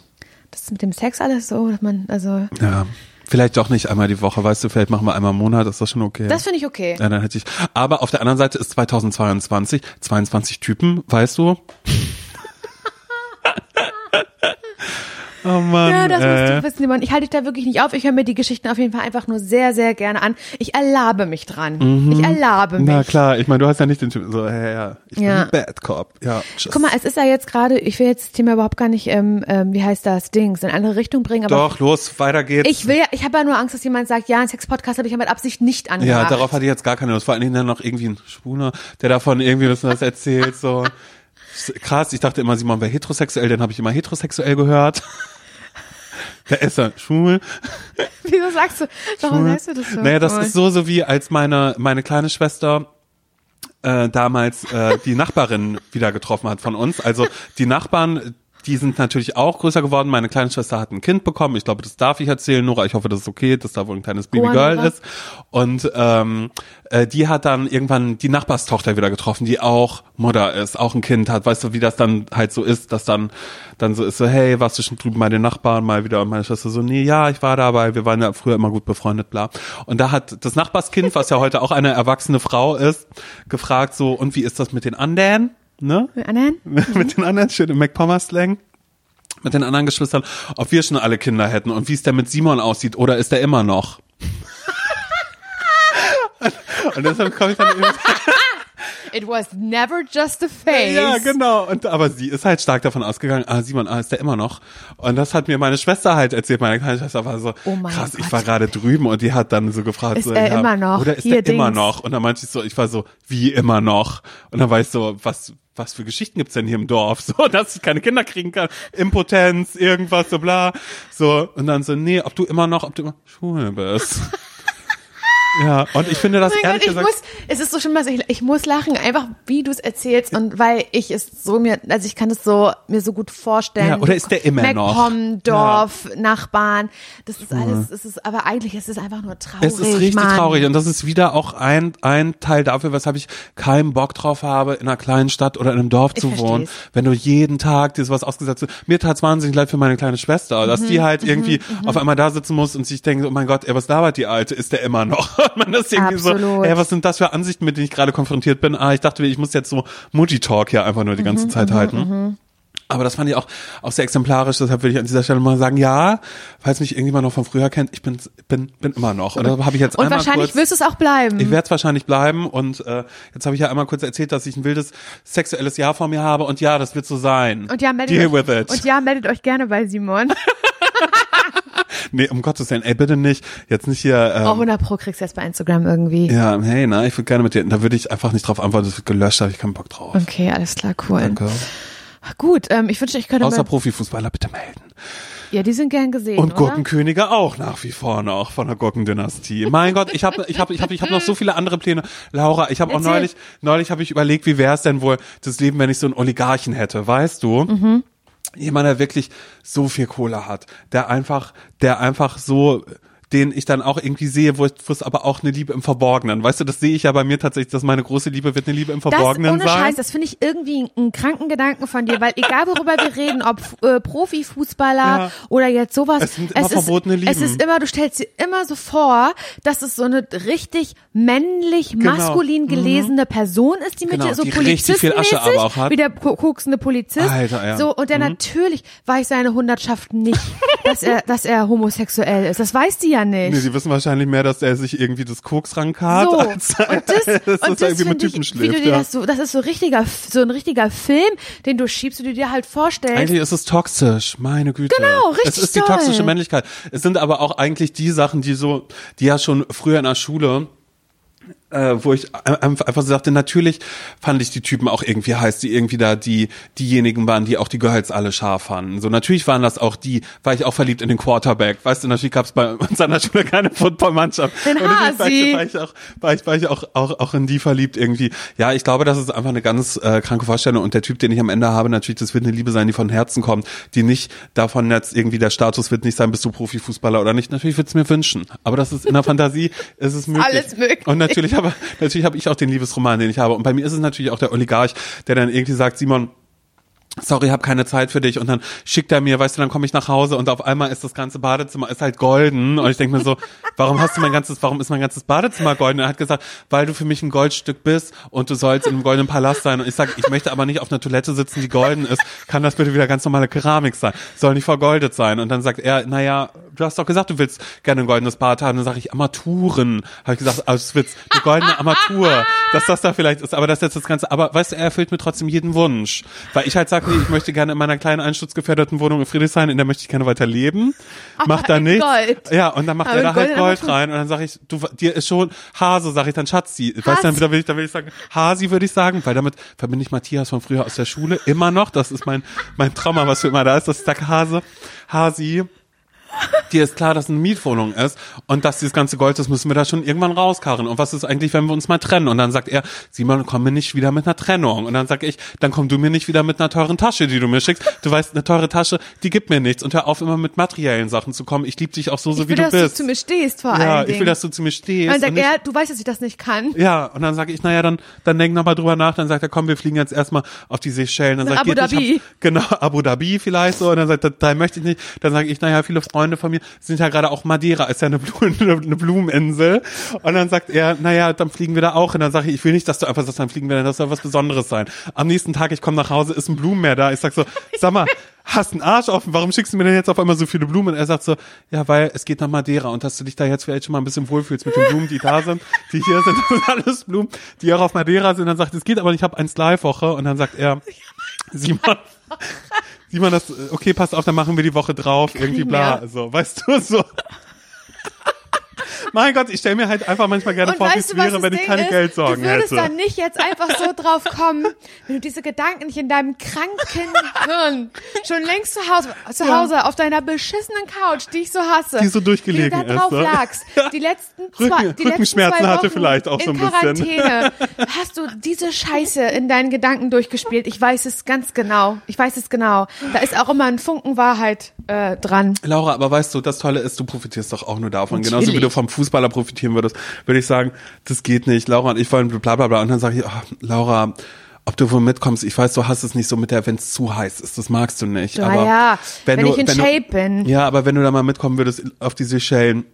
[0.51, 2.85] das ist mit dem Sex alles so, dass man, also, Ja.
[3.29, 5.79] Vielleicht doch nicht einmal die Woche, weißt du, vielleicht machen wir einmal im Monat, ist
[5.79, 6.27] das schon okay.
[6.27, 6.95] das finde ich okay.
[6.99, 7.43] ja, dann hätte ich.
[7.75, 11.55] Aber auf der anderen Seite ist 2022, 22 Typen, weißt du?
[15.43, 15.91] Oh Mann.
[15.91, 16.55] Ja, das musst äh.
[16.57, 17.01] du wissen, Simon.
[17.01, 17.93] Ich halte dich da wirklich nicht auf.
[17.93, 20.35] Ich höre mir die Geschichten auf jeden Fall einfach nur sehr, sehr gerne an.
[20.59, 22.11] Ich erlabe mich dran.
[22.11, 22.87] Ich erlabe mich.
[22.87, 22.93] Mhm.
[22.95, 25.45] Na klar, ich meine, du hast ja nicht den Typ, so, ja, ja, ich Ja.
[25.45, 26.13] bin Bad Cop.
[26.23, 26.71] Ja, tschüss.
[26.71, 29.07] Guck mal, es ist ja jetzt gerade, ich will jetzt das Thema überhaupt gar nicht,
[29.07, 32.43] ähm, ähm, wie heißt das, Dings, in eine andere Richtung bringen, aber Doch, los, weiter
[32.43, 32.69] geht's.
[32.69, 35.07] ich will ja, ich habe ja nur Angst, dass jemand sagt, ja, ein Sex-Podcast habe
[35.07, 36.31] ich ja mit Absicht nicht ja, angemacht.
[36.31, 37.25] darauf hatte ich jetzt gar keine Lust.
[37.25, 38.71] Vor allen Dingen dann noch irgendwie ein Schwuler,
[39.01, 40.85] der davon irgendwie was was erzählt, so.
[41.81, 45.03] Krass, ich dachte immer, Simon wäre heterosexuell, dann habe ich immer heterosexuell gehört.
[46.49, 47.39] Der ist ja schwul.
[48.23, 48.87] Wieso sagst du,
[49.21, 50.01] warum sagst du das so?
[50.01, 52.87] Naja, das ist so, so wie als meine, meine kleine Schwester
[53.81, 56.99] äh, damals äh, die Nachbarin wieder getroffen hat von uns.
[56.99, 60.09] Also die Nachbarn, die sind natürlich auch größer geworden.
[60.09, 61.55] Meine kleine Schwester hat ein Kind bekommen.
[61.55, 62.85] Ich glaube, das darf ich erzählen, Nora.
[62.85, 64.87] Ich hoffe, das ist okay, dass da wohl ein kleines Babygirl Nora.
[64.87, 65.01] ist.
[65.49, 66.51] Und ähm,
[66.91, 71.01] äh, die hat dann irgendwann die Nachbarstochter wieder getroffen, die auch Mutter ist, auch ein
[71.01, 71.45] Kind hat.
[71.45, 73.31] Weißt du, wie das dann halt so ist, dass dann
[73.77, 76.21] dann so ist so, hey, warst du schon drüben bei den Nachbarn mal wieder?
[76.21, 77.95] Und meine Schwester so, nee, ja, ich war dabei.
[77.95, 79.49] Wir waren ja früher immer gut befreundet, bla.
[79.85, 83.07] Und da hat das Nachbarskind, was ja heute auch eine erwachsene Frau ist,
[83.47, 85.51] gefragt so, und wie ist das mit den anderen?
[85.81, 86.09] Ne?
[86.25, 86.57] Annen?
[86.63, 88.57] mit den anderen, schön im McPommer-Slang.
[89.43, 90.23] Mit den anderen Geschwistern,
[90.57, 93.31] ob wir schon alle Kinder hätten und wie es denn mit Simon aussieht oder ist
[93.31, 93.99] er immer noch?
[96.95, 97.83] und deshalb komme ich dann eben
[99.11, 100.93] It was never just a phase.
[100.93, 101.67] Ja, genau.
[101.67, 104.59] Und aber sie ist halt stark davon ausgegangen, ah, Simon, ah, ist der immer noch?
[104.97, 106.61] Und das hat mir meine Schwester halt erzählt.
[106.61, 108.31] Meine kleine Schwester war so, Oh mein krass, ich Gott.
[108.33, 111.01] war gerade drüben und die hat dann so gefragt, Ist so, er ja, immer noch?
[111.01, 111.77] Oder ist Hier, der immer Dings.
[111.77, 111.99] noch?
[112.01, 114.21] Und dann meinte ich so, ich war so, wie immer noch?
[114.51, 117.21] Und dann war ich so, was, was für Geschichten gibt's denn hier im Dorf?
[117.29, 120.73] So, dass ich keine Kinder kriegen kann, Impotenz, irgendwas, so bla.
[121.11, 124.19] So, und dann so, nee, ob du immer noch, ob du immer schwul bist.
[125.53, 127.07] Ja, und ich finde das Oh ehrlich Gott, ich gesagt.
[127.07, 130.35] muss, es ist so schlimm, dass ich, ich muss lachen, einfach wie du es erzählst
[130.35, 133.87] und weil ich es so mir, also ich kann es so, mir so gut vorstellen.
[133.89, 134.95] Ja, oder ist der immer noch?
[134.95, 136.89] MacPom, Dorf, Nachbarn,
[137.25, 140.15] das ist alles, es ist, aber eigentlich ist es einfach nur traurig, Es ist richtig
[140.15, 140.37] Mann.
[140.37, 144.43] traurig und das ist wieder auch ein, ein Teil dafür, weshalb ich keinen Bock drauf
[144.43, 146.65] habe, in einer kleinen Stadt oder in einem Dorf Ich zu wohnen.
[146.67, 146.89] versteh's.
[146.93, 148.87] Wenn du jeden Tag dir sowas ausgesetzt hast.
[148.87, 152.15] Mir tat's wahnsinnig leid für meine kleine Schwester, dass Mhm, die halt irgendwie auf einmal
[152.15, 154.53] da sitzen muss und sich denkt, oh mein Gott, ey, was labert die Alte?
[154.55, 155.38] Ist der immer noch?
[155.43, 156.65] Und Man ist irgendwie so, Absolut.
[156.65, 158.75] ey, was sind das für Ansichten, mit denen ich gerade konfrontiert bin?
[158.75, 161.71] Ah, ich dachte, ich muss jetzt so Mutti-Talk hier einfach nur die Mhm, ganze Zeit
[161.71, 162.37] halten.
[162.91, 163.45] Aber das fand ich auch,
[163.83, 166.21] auch sehr exemplarisch, deshalb will ich an dieser Stelle mal sagen, ja,
[166.59, 169.35] falls mich irgendjemand noch von früher kennt, ich bin, bin, bin immer noch.
[169.35, 171.39] Und da habe ich jetzt Und einmal wahrscheinlich wirst du es auch bleiben.
[171.39, 173.03] ich werde es wahrscheinlich bleiben und äh,
[173.35, 174.91] jetzt habe ich ja einmal kurz erzählt, dass ich ein wildes
[175.23, 177.67] sexuelles Jahr vor mir habe und ja, das wird so sein.
[177.71, 178.71] und ja, meldet Deal euch, with it.
[178.71, 180.33] und ja, meldet euch gerne bei Simon.
[182.11, 185.21] nee, um Gottes Willen, ey, bitte nicht, jetzt nicht hier, ähm, Auch 100 Pro kriegst
[185.21, 186.27] du jetzt bei Instagram irgendwie.
[186.27, 188.85] ja, hey, na, ich würde gerne mit dir, da würde ich einfach nicht drauf antworten,
[188.87, 190.15] das wird gelöscht, da habe ich keinen Bock drauf.
[190.15, 191.21] Okay, alles klar, cool.
[191.21, 191.49] Danke.
[192.37, 194.81] Gut, ähm, ich wünschte, ich könnte Außer Profifußballer bitte melden.
[195.51, 196.55] ja, die sind gern gesehen, Und oder?
[196.55, 199.67] Gurkenkönige auch nach wie vor noch von der Gurkendynastie.
[199.69, 202.03] Mein Gott, ich habe ich hab, ich hab, ich hab noch so viele andere Pläne.
[202.31, 205.59] Laura, ich habe auch neulich, neulich habe ich überlegt, wie wäre es denn wohl das
[205.61, 207.63] Leben, wenn ich so einen Oligarchen hätte, weißt du?
[207.63, 208.03] Mhm.
[208.55, 209.29] Jemand, der wirklich
[209.63, 212.83] so viel Kohle hat, der einfach, der einfach so
[213.31, 216.41] den ich dann auch irgendwie sehe, wo es es aber auch eine Liebe im Verborgenen.
[216.43, 218.75] Weißt du, das sehe ich ja bei mir tatsächlich, dass meine große Liebe wird eine
[218.75, 219.69] Liebe im Das Verborgenen ohne sein.
[219.69, 223.43] Scheiß, das finde ich irgendwie einen kranken Gedanken von dir, weil egal worüber wir reden,
[223.43, 225.31] ob äh, Profifußballer Ja.
[225.49, 227.45] oder jetzt sowas, Es sind immer verbotene ist, es Lieben.
[227.45, 232.67] ist immer, du stellst dir immer so vor, dass es so eine richtig männlich, maskulin
[232.67, 235.75] gelesene Person ist, die mit Genau, dir so die richtig viel Asche polizistenmäßig, aber auch
[235.75, 235.91] hat.
[235.91, 237.73] wie der ko- koksende Polizist, Alter, ja.
[237.73, 237.77] Mhm.
[237.79, 240.39] so und der natürlich weiß seine Hundertschaft nicht,
[240.83, 242.59] dass er, dass er homosexuell ist.
[242.59, 243.53] Das weiß die ja nicht.
[243.53, 247.03] Nee, sie wissen wahrscheinlich mehr, dass er sich irgendwie das Koks rankarrt, So, als, und
[247.07, 248.85] das, als und er das irgendwie mit ich, Typen wie schläft.
[248.85, 248.97] ja.
[248.97, 251.31] das so, das ist so richtiger, so ein richtiger Film,
[251.65, 253.17] den du schiebst und du dir halt vorstellst.
[253.17, 254.95] Eigentlich ist es toxisch, meine Güte.
[254.95, 256.65] Genau, richtig Es ist die toxische Männlichkeit.
[256.91, 258.87] Es sind aber auch eigentlich die Sachen, die so,
[259.19, 260.67] die ja schon früher in der Schule
[261.71, 263.79] äh, wo ich einfach so dachte, natürlich
[264.19, 267.67] fand ich die Typen auch irgendwie heiß, die irgendwie da die diejenigen waren, die auch
[267.67, 269.01] die Girls alle scharf fanden.
[269.01, 271.79] So natürlich waren das auch die, war ich auch verliebt in den Quarterback.
[271.83, 274.53] Weißt du, natürlich gab es bei uns an der Schule keine Footballmannschaft.
[274.65, 277.33] Den Und natürlich war ich, war ich auch, war ich, war ich auch, auch, auch
[277.33, 278.31] in die verliebt irgendwie.
[278.57, 280.83] Ja, ich glaube, das ist einfach eine ganz äh, kranke Vorstellung.
[280.83, 282.93] Und der Typ, den ich am Ende habe, natürlich, das wird eine Liebe sein, die
[282.93, 286.51] von Herzen kommt, die nicht davon jetzt irgendwie der Status wird nicht sein, bist du
[286.51, 287.51] Profifußballer oder nicht.
[287.51, 288.45] Natürlich würde es mir wünschen.
[288.63, 290.45] Aber das ist in der Fantasie, ist es möglich.
[290.45, 291.07] alles möglich.
[291.07, 293.53] Und natürlich habe, natürlich habe ich auch den Liebesroman, den ich habe.
[293.53, 294.93] Und bei mir ist es natürlich auch der Oligarch,
[295.27, 296.29] der dann irgendwie sagt, Simon,
[297.21, 298.39] sorry, hab keine Zeit für dich.
[298.39, 300.91] Und dann schickt er mir, weißt du, dann komme ich nach Hause und auf einmal
[300.91, 302.79] ist das ganze Badezimmer ist halt golden.
[302.79, 303.37] Und ich denke mir so,
[303.77, 305.99] warum hast du mein ganzes, warum ist mein ganzes Badezimmer golden?
[305.99, 308.93] Und er hat gesagt, weil du für mich ein Goldstück bist und du sollst in
[308.93, 309.81] einem goldenen Palast sein.
[309.81, 312.63] Und ich sage, ich möchte aber nicht auf einer Toilette sitzen, die golden ist, kann
[312.63, 315.39] das bitte wieder ganz normale Keramik sein, soll nicht vergoldet sein?
[315.39, 318.61] Und dann sagt er, naja, du hast doch gesagt, du willst gerne ein goldenes Bad
[318.61, 322.85] haben, dann sage ich Armaturen, habe ich gesagt, also es wird eine goldene Armatur, dass
[322.85, 325.11] das da vielleicht ist, aber das ist jetzt das Ganze, aber weißt du, er erfüllt
[325.11, 328.21] mir trotzdem jeden Wunsch, weil ich halt sage, nee, ich möchte gerne in meiner kleinen
[328.21, 330.93] einsturzgefährdeten Wohnung in Friedrichshain, in der möchte ich gerne weiter leben,
[331.45, 332.51] mach da nichts, Gold.
[332.51, 334.09] ja, und dann macht Aber er da halt Gold rein.
[334.09, 337.27] Und dann sage ich, du, dir ist schon Hase, sage ich dann Schatzi, weißt du,
[337.27, 340.03] dann wieder will ich, dann will ich sagen, Hasi würde ich sagen, weil damit verbinde
[340.03, 342.43] ich Matthias von früher aus der Schule immer noch, das ist mein,
[342.77, 344.61] mein Trauma, was für immer da ist, dass ich sage Hase,
[345.07, 345.63] Hasi,
[346.71, 349.75] dir ist klar, dass eine Mietwohnung ist und dass dieses ganze Gold, das müssen wir
[349.75, 350.87] da schon irgendwann rauskarren.
[350.87, 352.27] Und was ist eigentlich, wenn wir uns mal trennen?
[352.27, 354.85] Und dann sagt er, Simon, komm mir nicht wieder mit einer Trennung.
[354.85, 357.39] Und dann sag ich, dann komm du mir nicht wieder mit einer teuren Tasche, die
[357.39, 357.83] du mir schickst.
[358.03, 359.81] Du weißt, eine teure Tasche, die gibt mir nichts.
[359.83, 361.65] Und hör auf, immer mit materiellen Sachen zu kommen.
[361.65, 362.93] Ich liebe dich auch so, so Ich wie will, du dass bist.
[362.93, 365.11] du zu mir stehst, vor ja, allen ich will, dass du zu mir stehst.
[365.11, 366.73] Dann sagt und er, du weißt, dass ich das nicht kann.
[366.77, 369.15] ja, und dann sage ich, naja, dann, dann denk noch mal drüber nach.
[369.15, 371.39] Dann sagt er, komm, wir fliegen jetzt erstmal auf die Seychellen.
[371.39, 372.21] Dann sagt Abu Dhabi.
[372.23, 373.89] hab- genau, Abu Dhabi vielleicht so.
[373.89, 374.99] Und dann sagt er, da möchte ich nicht.
[375.21, 378.07] Dann sage ich, naja, viele Freunde von mir sind ja gerade auch Madeira, ist ja
[378.07, 379.81] eine, Blumen, eine Blumeninsel.
[380.21, 382.13] Und dann sagt er, naja, dann fliegen wir da auch.
[382.13, 383.83] Und dann sage ich, ich will nicht, dass du einfach sagst, dann fliegen wir da,
[383.83, 384.85] das soll was Besonderes sein.
[385.13, 387.11] Am nächsten Tag, ich komme nach Hause, ist ein Blumenmeer da.
[387.11, 387.45] Ich sag so,
[387.79, 388.05] sag mal,
[388.55, 390.93] hast einen Arsch offen, warum schickst du mir denn jetzt auf einmal so viele Blumen?
[390.93, 391.35] Und er sagt so,
[391.71, 393.99] ja, weil es geht nach Madeira und dass du dich da jetzt vielleicht schon mal
[393.99, 397.03] ein bisschen wohlfühlst mit den Blumen, die da sind, die hier sind, das sind alles
[397.05, 397.29] Blumen,
[397.61, 398.47] die auch auf Madeira sind.
[398.47, 400.13] Dann sagt, es geht aber nicht, ich habe eins Live-Woche.
[400.13, 400.81] Und dann sagt er,
[401.51, 401.97] Simon,
[403.09, 406.07] Simon, das, okay, pass auf, dann machen wir die Woche drauf, irgendwie bla, mehr.
[406.07, 407.03] so, weißt du, so.
[409.13, 411.53] Mein Gott, ich stelle mir halt einfach manchmal gerne Und vor, wie es wäre, wenn
[411.53, 411.89] ich keine ist?
[411.89, 412.81] Geldsorgen Du würdest hätte.
[412.83, 414.65] dann nicht jetzt einfach so drauf kommen,
[415.07, 416.77] wenn du diese Gedanken nicht in deinem kranken
[417.45, 417.91] Hirn
[418.27, 422.07] schon längst zu Hause, zu Hause auf deiner beschissenen Couch, die ich so hasse, Die
[422.07, 423.23] so durchgelegen du da drauf ist, ne?
[423.23, 426.59] lagst, die letzten zwei, Rücken- die letzten Rückenschmerzen zwei Wochen hatte vielleicht auch so in
[426.61, 427.05] ein bisschen.
[427.05, 427.51] Quarantäne,
[427.97, 430.67] hast du diese Scheiße in deinen Gedanken durchgespielt.
[430.67, 431.97] Ich weiß es ganz genau.
[432.07, 432.87] Ich weiß es genau.
[433.13, 435.53] Da ist auch immer ein Funken Wahrheit äh, dran.
[435.63, 438.21] Laura, aber weißt du, das Tolle ist, du profitierst doch auch nur davon.
[438.21, 438.63] Genauso wie Natürlich.
[438.63, 440.71] du vom Fußballer profitieren würdest, würde ich sagen,
[441.05, 441.67] das geht nicht.
[441.67, 442.81] Laura und ich wollen bla bla bla.
[442.81, 444.13] Und dann sage ich, oh, Laura,
[444.65, 446.91] ob du wohl mitkommst, ich weiß, du hast es nicht so mit der, wenn es
[446.91, 448.37] zu heiß ist, das magst du nicht.
[448.37, 450.45] Ja, aber ja, wenn du, ich in du, Shape bin.
[450.45, 452.85] Ja, aber wenn du da mal mitkommen würdest auf die Seychellen,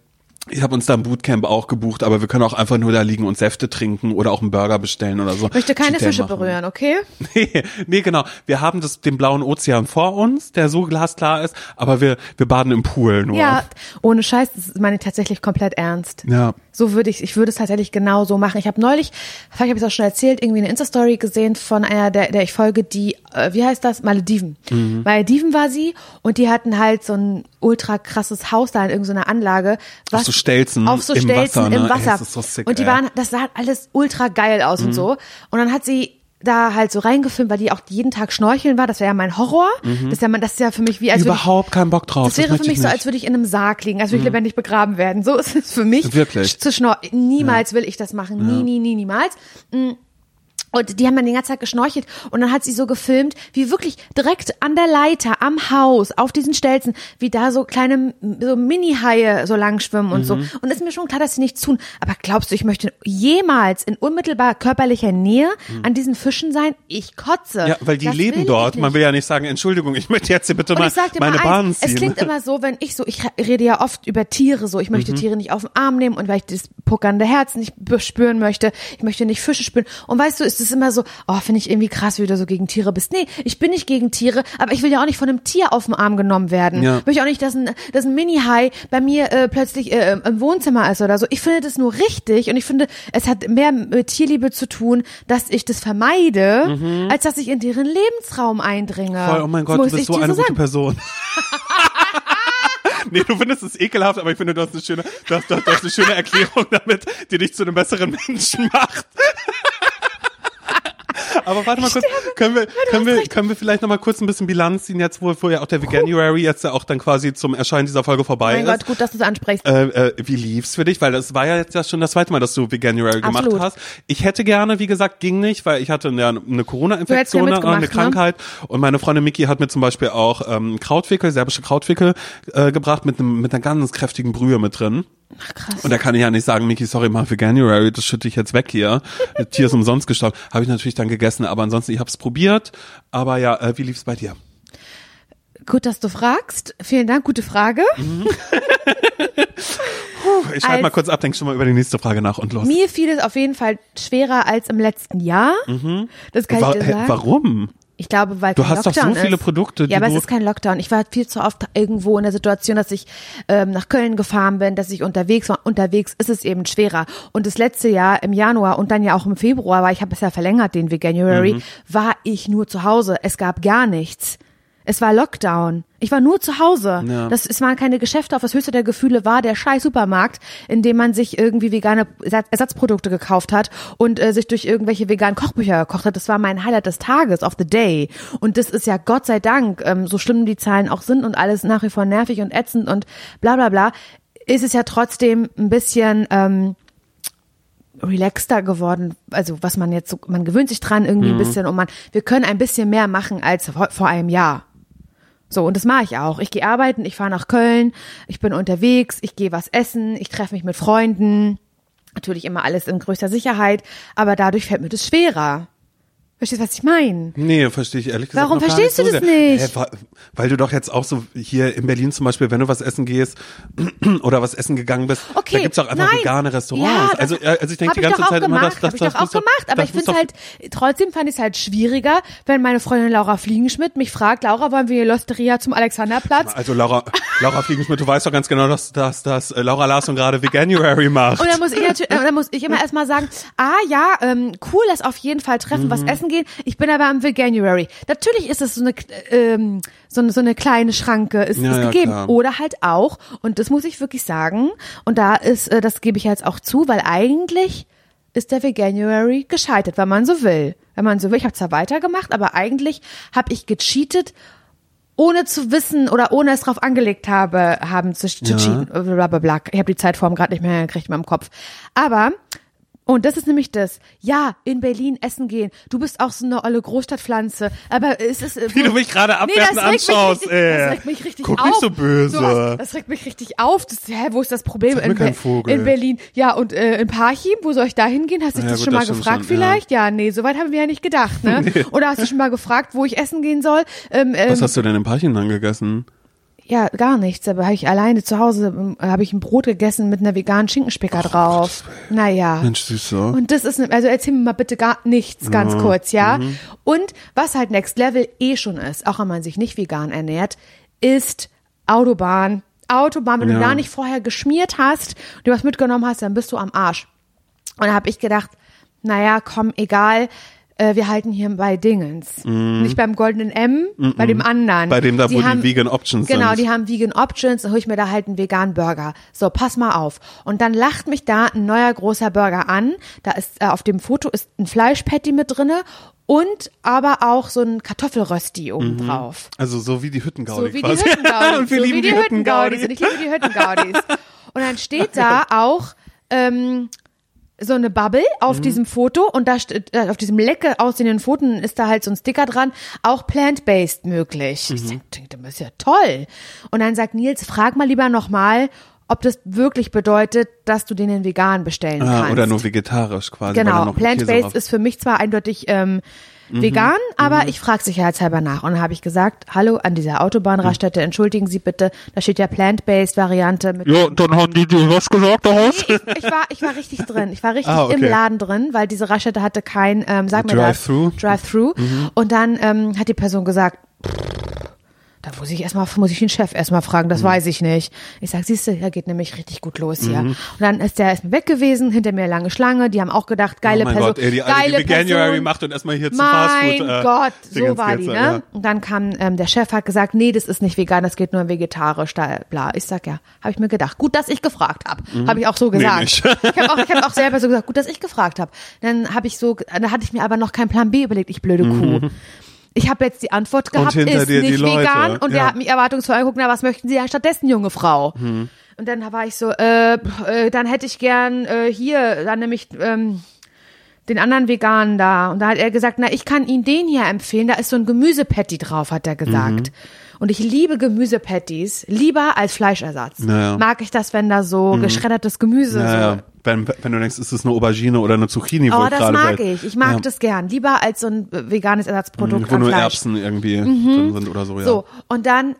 [0.48, 3.02] ich habe uns da ein Bootcamp auch gebucht, aber wir können auch einfach nur da
[3.02, 5.46] liegen und Säfte trinken oder auch einen Burger bestellen oder so.
[5.46, 6.38] Ich möchte keine Fische machen.
[6.38, 6.96] berühren, okay?
[7.34, 8.24] Nee, nee, genau.
[8.46, 12.46] Wir haben das, den blauen Ozean vor uns, der so glasklar ist, aber wir, wir
[12.46, 13.36] baden im Pool nur.
[13.36, 13.64] Ja,
[14.02, 16.24] ohne Scheiß, das meine ich tatsächlich komplett ernst.
[16.26, 16.54] Ja.
[16.76, 18.58] So würde ich, ich würde es tatsächlich genau so machen.
[18.58, 19.10] Ich habe neulich,
[19.50, 22.42] vielleicht habe ich es auch schon erzählt, irgendwie eine Insta-Story gesehen von einer, der, der
[22.42, 24.02] ich folge, die, äh, wie heißt das?
[24.02, 24.56] Malediven.
[24.70, 25.00] Mhm.
[25.02, 29.26] Malediven war sie und die hatten halt so ein ultra krasses Haus da in irgendeiner
[29.26, 29.78] Anlage.
[30.10, 31.76] Was, so Stelzen Auf so im Stelzen Wasser, ne?
[31.76, 32.18] im Ey, Wasser.
[32.20, 32.88] ist so sick, und die ey.
[32.88, 32.92] Mhm.
[32.92, 35.12] waren, das sah alles ultra geil aus und so.
[35.50, 36.12] Und dann hat sie
[36.46, 38.86] da halt so reingefilmt, weil die auch jeden Tag schnorcheln war.
[38.86, 39.68] Das wäre ja mein Horror.
[39.82, 41.46] Das ist ja, das ist ja für mich wie als würde ich Mhm.
[41.46, 42.28] Überhaupt keinen Bock drauf.
[42.28, 44.10] das wäre möchte für mich ich so, als würde ich in einem Sarg liegen, als
[44.12, 45.22] würde ich lebendig begraben werden.
[45.22, 46.14] So ist es für mich.
[46.14, 46.58] Wirklich?
[46.58, 48.46] Zu schnor Niemals will ich das machen.
[48.46, 49.34] Nie, nie, nie, niemals.
[49.72, 49.90] Mm.
[50.76, 53.70] Und die haben dann die ganze Zeit geschnorchelt und dann hat sie so gefilmt, wie
[53.70, 58.56] wirklich direkt an der Leiter, am Haus, auf diesen Stelzen, wie da so kleine so
[58.56, 60.24] Mini-Haie so lang schwimmen und Mhm.
[60.24, 60.34] so.
[60.34, 61.78] Und ist mir schon klar, dass sie nichts tun.
[62.00, 65.48] Aber glaubst du, ich möchte jemals in unmittelbar körperlicher Nähe
[65.82, 66.74] an diesen Fischen sein?
[66.88, 67.62] Ich kotze.
[67.62, 67.68] Mhm.
[67.68, 68.76] Ja, weil die Das leben dort.
[68.76, 71.74] Man will ja nicht sagen, Entschuldigung, ich möchte jetzt hier bitte mal meine mal Bahn
[71.74, 71.88] ziehen.
[71.90, 74.90] es klingt immer so, wenn ich so, ich rede ja oft über Tiere so, ich
[74.90, 75.16] möchte Mhm.
[75.16, 78.72] Tiere nicht auf den Arm nehmen und weil ich das puckernde Herz nicht spüren möchte,
[78.96, 79.86] ich möchte nicht Fische spüren.
[80.06, 82.46] Und weißt du, ist es immer so, oh, finde ich irgendwie krass, wie du so
[82.46, 83.12] gegen Tiere bist.
[83.12, 85.72] Nee, ich bin nicht gegen Tiere, aber ich will ja auch nicht von einem Tier
[85.72, 86.82] auf den Arm genommen werden.
[86.82, 86.98] Ja.
[86.98, 90.40] Ich möchte auch nicht, dass ein, dass ein Mini-Hai bei mir äh, plötzlich äh, im
[90.40, 91.26] Wohnzimmer ist oder so.
[91.30, 95.02] Ich finde das nur richtig und ich finde, es hat mehr mit Tierliebe zu tun,
[95.26, 99.18] dass ich das vermeide, als dass ich in deren Lebensraum eindringe.
[99.18, 99.30] Mhm.
[99.30, 100.54] Voll, oh mein Gott, du bist ich so eine gute sagen.
[100.54, 100.96] Person.
[103.10, 105.56] nee, du findest es ekelhaft, aber ich finde, du hast eine schöne, du hast, du
[105.56, 109.06] hast eine schöne Erklärung damit, die dich zu einem besseren Menschen macht.
[111.44, 114.26] Aber warte mal kurz, können wir, können wir, können wir vielleicht noch mal kurz ein
[114.26, 117.32] bisschen Bilanz ziehen, jetzt wo, wo ja auch der Veganuary jetzt ja auch dann quasi
[117.32, 118.70] zum Erscheinen dieser Folge vorbei mein ist.
[118.70, 119.66] Gott, gut, dass du es ansprichst.
[119.66, 121.00] Äh, äh, wie lief's für dich?
[121.00, 123.60] Weil das war ja jetzt ja schon das zweite Mal, dass du Veganuary gemacht Absolut.
[123.60, 123.78] hast.
[124.06, 127.60] Ich hätte gerne, wie gesagt, ging nicht, weil ich hatte eine, eine Corona-Infektion, Du ne,
[127.60, 127.88] ja eine ne?
[127.88, 128.36] Krankheit.
[128.68, 132.14] Und meine Freundin Miki hat mir zum Beispiel auch ähm, Krautwickel, serbische Krautwickel
[132.52, 135.04] äh, gebracht mit, einem, mit einer ganz kräftigen Brühe mit drin.
[135.38, 135.84] Ach, krass.
[135.84, 138.36] Und da kann ich ja nicht sagen, Miki, sorry, mach für January, das schütte ich
[138.36, 139.02] jetzt weg hier.
[139.50, 140.36] Tier ist umsonst gestorben.
[140.52, 142.72] Habe ich natürlich dann gegessen, aber ansonsten, ich habe es probiert.
[143.10, 144.36] Aber ja, äh, wie lief's bei dir?
[145.66, 146.76] Gut, dass du fragst.
[146.80, 147.82] Vielen Dank, gute Frage.
[147.96, 148.26] Mhm.
[150.54, 152.66] Ich schalte mal kurz ab, denk schon mal über die nächste Frage nach und los.
[152.66, 155.52] Mir fiel es auf jeden Fall schwerer als im letzten Jahr.
[156.32, 156.62] Das kann Mhm.
[156.62, 157.08] Wa ich dir hä, sagen.
[157.08, 157.68] warum?
[157.98, 159.42] Ich glaube, weil Du kein hast doch so Lockdown viele ist.
[159.42, 160.78] Produkte, Ja, aber es ist kein Lockdown.
[160.80, 163.06] Ich war viel zu oft irgendwo in der Situation, dass ich
[163.48, 165.60] ähm, nach Köln gefahren bin, dass ich unterwegs war.
[165.64, 167.06] Unterwegs ist es eben schwerer.
[167.32, 170.12] Und das letzte Jahr im Januar und dann ja auch im Februar, weil ich habe
[170.14, 171.62] es ja verlängert, den Veganuary, Mhm.
[171.88, 173.16] war ich nur zu Hause.
[173.22, 174.38] Es gab gar nichts.
[174.88, 175.82] Es war Lockdown.
[175.98, 177.02] Ich war nur zu Hause.
[177.06, 177.28] Ja.
[177.28, 178.36] Das, es waren keine Geschäfte.
[178.36, 182.06] Auf das höchste der Gefühle war der scheiß Supermarkt, in dem man sich irgendwie vegane
[182.22, 186.14] Ersatz- Ersatzprodukte gekauft hat und äh, sich durch irgendwelche veganen Kochbücher gekocht hat.
[186.14, 188.08] Das war mein Highlight des Tages, of the day.
[188.38, 191.36] Und das ist ja Gott sei Dank, ähm, so schlimm die Zahlen auch sind und
[191.36, 193.04] alles nach wie vor nervig und ätzend und
[193.40, 193.92] bla bla bla,
[194.46, 196.76] ist es ja trotzdem ein bisschen ähm,
[198.02, 201.74] relaxter geworden, also was man jetzt so, man gewöhnt sich dran irgendwie ein bisschen und
[201.74, 204.65] man, wir können ein bisschen mehr machen als vor, vor einem Jahr.
[205.48, 206.38] So, und das mache ich auch.
[206.38, 207.92] Ich gehe arbeiten, ich fahre nach Köln,
[208.26, 211.58] ich bin unterwegs, ich gehe was essen, ich treffe mich mit Freunden.
[212.14, 213.82] Natürlich immer alles in größter Sicherheit,
[214.14, 215.68] aber dadurch fällt mir das schwerer.
[216.38, 217.32] Verstehst du, was ich meine?
[217.36, 218.46] Nee, verstehe ich ehrlich gesagt.
[218.46, 219.74] Warum verstehst du das nicht?
[219.74, 219.84] Hä,
[220.34, 223.06] weil du doch jetzt auch so hier in Berlin zum Beispiel, wenn du was essen
[223.06, 223.38] gehst
[224.22, 226.18] oder was essen gegangen bist, Okay, da gibt's auch einfach nein.
[226.20, 226.92] vegane Restaurants.
[226.94, 229.00] Ja, das also, äh, also ich denke die ganze Zeit immer, dass das, hab ich
[229.00, 230.32] das doch auch gemacht, aber das ich finde halt,
[230.70, 234.88] trotzdem fand ich es halt schwieriger, wenn meine Freundin Laura Fliegenschmidt mich fragt, Laura, wollen
[234.88, 236.52] wir die Losteria zum Alexanderplatz?
[236.54, 237.02] Also Laura,
[237.40, 241.08] Laura Fliegenschmidt, du weißt doch ganz genau, dass, dass, dass äh, Laura Larsson gerade Veganuary
[241.08, 241.40] macht.
[241.40, 244.52] Und dann muss ich natürlich, äh, dann muss ich immer erstmal sagen, ah ja, ähm,
[244.72, 245.90] cool, lass auf jeden Fall treffen, Mhm.
[245.90, 246.44] was essen gehen.
[246.64, 247.88] Ich bin aber am Veganuary.
[248.08, 248.94] Natürlich ist es so eine,
[249.30, 252.12] ähm, so, eine- so eine kleine Schranke, ist, Ja, ist ja, gegeben.
[252.12, 252.28] klar.
[252.28, 254.70] Oder halt auch, und das muss ich wirklich sagen,
[255.04, 257.86] und da ist, äh, das gebe ich jetzt auch zu, weil eigentlich
[258.34, 260.74] ist der Veganuary gescheitert, wenn man so will.
[260.94, 263.00] Wenn man so will, ich habe zwar weitergemacht, aber eigentlich
[263.34, 264.34] habe ich gecheatet,
[265.18, 268.56] ohne zu wissen oder ohne es drauf angelegt habe, haben zu, zu Ja.
[268.58, 268.86] cheaten.
[269.14, 269.60] Blablabla.
[269.70, 271.48] Ich habe die Zeitform gerade nicht mehr gekriegt in meinem Kopf.
[271.94, 272.32] Aber
[273.06, 274.00] und das ist nämlich das.
[274.20, 275.70] Ja, in Berlin essen gehen.
[275.88, 277.70] Du bist auch so eine olle Großstadtpflanze.
[277.88, 278.56] Aber es ist.
[278.56, 280.78] äh, Wie du mich gerade abwertend das mich anschaust, richtig, ey.
[280.78, 281.66] Das regt mich richtig Guck auf.
[281.66, 282.36] nicht so böse.
[282.36, 283.86] Sowas, das regt mich richtig auf.
[283.86, 284.96] Das, hä, wo ist das Problem?
[284.96, 285.72] Mir in, kein Be- Vogel.
[285.74, 286.18] in Berlin.
[286.34, 288.42] Ja, und äh, in Parchim, wo soll ich da hingehen?
[288.44, 289.62] Hast du dich Ja, das gut, schon das mal gefragt schon, ja.
[289.66, 289.90] vielleicht?
[289.90, 290.10] Ja.
[290.10, 291.64] nee, soweit haben wir ja nicht gedacht, ne?
[291.92, 293.82] Oder hast du schon mal gefragt, wo ich essen gehen soll?
[294.10, 296.06] Ähm, ähm, was hast du denn im Parchen dann gegessen?
[296.68, 297.46] Ja, gar nichts.
[297.48, 300.68] Aber habe ich alleine zu Hause ähm, habe ich ein Brot gegessen mit einer veganen
[300.68, 301.84] Schinkenspicker drauf.
[302.10, 302.60] Naja.
[302.62, 303.20] Mensch, süß so.
[303.22, 306.38] Und das ist, ne- also erzähl mir mal bitte gar nichts, ganz kurz, ja?
[306.84, 310.56] Und was halt Next Level eh schon ist, auch wenn man sich nicht vegan ernährt,
[311.00, 311.48] ist
[311.86, 312.62] Autobahn.
[312.88, 313.54] Autobahn, wenn Ja.
[313.54, 317.08] du da nicht vorher geschmiert hast, du was mitgenommen hast, dann bist du am Arsch.
[317.78, 318.50] Und da habe ich gedacht,
[319.02, 320.28] naja, komm, egal,
[320.78, 322.44] äh, wir halten hier bei Dingens.
[322.44, 323.86] Nicht beim goldenen M,
[324.16, 324.86] bei dem anderen.
[324.86, 324.90] Mhm.
[324.90, 326.58] Bei dem da, wo die Vegan Options Genau, sind.
[326.60, 329.14] die haben Vegan Options, dann hole ich mir da halt einen veganen Burger.
[329.32, 330.20] So, pass mal auf.
[330.44, 332.94] Und dann lacht mich da ein neuer großer Burger an.
[333.22, 335.82] Da ist äh, auf dem Foto ist ein Fleischpatty mit drinne
[336.26, 339.48] und aber auch so ein Kartoffelrösti oben drauf.
[339.58, 341.04] Also so wie die Hüttengaudi So wie die quasi.
[341.10, 341.58] Hüttengaudis.
[341.58, 342.82] Und wir so lieben wie die, die Hüttengaudis.
[342.82, 342.84] Hüttengaudi.
[342.84, 344.02] Und ich liebe die Hüttengaudis.
[344.54, 345.88] Und dann steht da auch
[346.30, 346.88] ähm,
[347.58, 351.46] so eine Bubble auf diesem Foto und da steht, äh, auf diesem lecke aussehenden Foto
[351.46, 354.70] ist da halt so ein Sticker dran, auch plant-based möglich.
[354.70, 356.26] Ich denke, das ist ja toll.
[356.70, 358.68] Und dann sagt Nils, frag mal lieber nochmal,
[359.08, 362.32] ob das wirklich bedeutet, dass du den in vegan bestellen Ah, kannst.
[362.32, 363.54] oder nur vegetarisch quasi.
[363.58, 366.00] Genau, plant-based ist für mich zwar eindeutig ähm,
[366.48, 366.62] Mhm.
[366.62, 368.62] vegan, aber ich frage sicherheitshalber nach.
[368.62, 372.46] Und dann habe ich gesagt, hallo, an dieser Autobahnraststätte, entschuldigen Sie bitte, da steht ja
[372.46, 375.84] plant-based Variante mit Ja, dann haben die dir was gesagt daraus?
[375.88, 377.32] Nee, ich, ich war, ich war richtig drin.
[377.32, 377.94] Ich war richtig Ah, okay.
[377.94, 381.06] im Laden drin, weil diese Raststätte hatte kein, ähm, sag mir das, Drive-thru?
[381.10, 381.16] Mhm.
[381.16, 381.74] Drive-thru.
[382.14, 383.78] Und dann ähm, hat die Person gesagt,
[385.26, 387.10] Da muss ich erstmal, muss ich den Chef erstmal fragen, Mhm.
[387.10, 387.92] das weiß ich nicht.
[388.20, 390.20] Ich sag, siehst du, ja, geht nämlich richtig gut los hier.
[390.20, 393.60] Und dann ist der erstmal weg gewesen, hinter mir lange Schlange, die haben auch gedacht,
[393.60, 394.14] geile oh mein Person.
[394.14, 395.42] Gott, ey, die geile die Person.
[395.42, 396.88] macht und erstmal hier Mein Fastfood.
[396.88, 398.14] äh, Gott, so war die, ne?
[398.14, 398.42] ja.
[398.52, 401.32] Und dann kam, ähm, der Chef hat gesagt, nee, das ist nicht vegan, das geht
[401.32, 402.70] nur vegetarisch, da, bla.
[402.76, 403.98] Ich sag, ja, habe ich mir gedacht.
[403.98, 405.02] Gut, dass ich gefragt habe.
[405.26, 405.94] Habe ich auch so gesagt.
[405.96, 406.00] Mhm.
[406.02, 406.24] nicht.
[406.24, 408.52] ich habe auch, ich hab auch selber so gesagt, gut, dass ich gefragt habe.
[408.80, 411.42] Dann habe ich so, da hatte ich mir aber noch keinen Plan B überlegt, ich
[411.42, 412.10] blöde Kuh.
[412.76, 415.16] Ich habe jetzt die Antwort gehabt, ist nicht Leute, vegan.
[415.16, 415.46] Und der ja.
[415.46, 418.12] hat mich erwartungsvoll angeguckt, na, was möchten Sie denn stattdessen, junge Frau?
[418.18, 418.50] Mhm.
[418.78, 422.68] Und dann war ich so, äh, äh, dann hätte ich gern äh, hier, dann nämlich
[422.78, 423.22] ähm,
[424.08, 425.30] den anderen Veganen da.
[425.32, 427.48] Und da hat er gesagt, na, ich kann Ihnen den hier empfehlen.
[427.48, 429.72] Da ist so ein Gemüsepatty drauf, hat er gesagt.
[430.18, 433.18] Und ich liebe Gemüsepatties lieber als Fleischersatz.
[433.20, 433.58] Naja.
[433.58, 435.96] Mag ich das, wenn da so geschreddertes Gemüse Ja, so.
[435.96, 436.18] ja.
[436.44, 439.36] Wenn, wenn du denkst, ist es eine Aubergine oder eine Zucchini, wo Oh, das mag
[439.36, 439.64] bei- ich.
[439.64, 440.48] Ich mag ja, das gern.
[440.48, 442.78] Lieber als so ein äh, veganes Ersatzprodukt wo an nur Fleisch.
[443.04, 443.14] Mhm.
[443.14, 444.64] Erbsen irgendwie drin sind oder so, ja.
[444.64, 445.56] So, und dann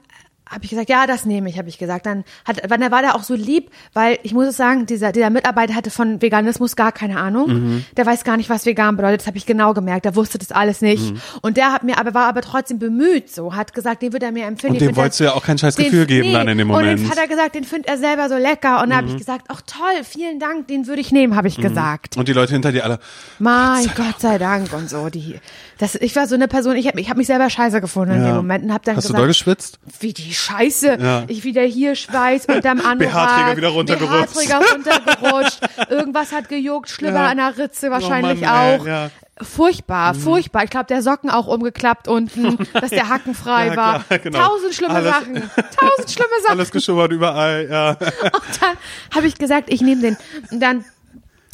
[0.48, 2.06] habe ich gesagt, ja, das nehme ich, habe ich gesagt.
[2.06, 5.28] Dann hat, er war da auch so lieb, weil ich muss es sagen, dieser, dieser
[5.30, 7.48] Mitarbeiter hatte von Veganismus gar keine Ahnung.
[7.48, 7.84] Mhm.
[7.96, 9.22] Der weiß gar nicht, was vegan bedeutet.
[9.22, 10.04] Das habe ich genau gemerkt.
[10.04, 11.12] Der wusste das alles nicht.
[11.12, 11.20] Mhm.
[11.42, 13.28] Und der hat mir aber war aber trotzdem bemüht.
[13.28, 14.74] So hat gesagt, den würde er mir empfehlen.
[14.74, 16.76] Und dem wolltest du ja auch kein scheiß den- Gefühl geben dann in dem Und
[16.76, 17.00] Moment.
[17.00, 17.04] Mhm.
[17.04, 18.82] den hat er gesagt, den findet er selber so lecker.
[18.82, 21.56] Und da habe ich gesagt, ach toll, vielen Dank, den würde ich nehmen, habe ich
[21.56, 22.16] gesagt.
[22.16, 23.00] Und die Leute hinter dir alle,
[23.40, 25.08] Mein Gott sei Dank und so.
[25.08, 25.40] Die,
[25.78, 28.20] das, ich war so eine Person, ich habe ich hab mich selber scheiße gefunden in
[28.22, 28.28] Ja.
[28.28, 29.78] dem Moment und habe dann hast du gesagt, doll geschwitzt?
[30.00, 30.98] wie die Scheiße.
[31.00, 31.24] Ja.
[31.28, 32.98] Ich wieder hier Schweiß unterm Anorak.
[33.12, 34.34] BH-Träger wieder runtergerutscht.
[34.34, 35.58] BH-Träger runtergerutscht.
[35.90, 37.26] Irgendwas hat gejuckt, Schlimmer Ja.
[37.30, 38.86] an der Ritze wahrscheinlich Mann, ey, auch.
[38.86, 39.10] ja.
[39.42, 40.64] Furchtbar, furchtbar.
[40.64, 44.02] Ich glaube, der Socken auch umgeklappt unten, dass der Hacken frei Ja, war.
[44.04, 44.38] klar, genau.
[44.38, 45.34] Tausend schlimme Alles- Sachen.
[45.78, 46.52] Tausend schlimme Sachen.
[46.58, 47.90] Alles geschummert überall, ja.
[47.90, 48.76] Und dann
[49.14, 50.16] habe ich gesagt, ich nehme den.
[50.50, 50.86] Und dann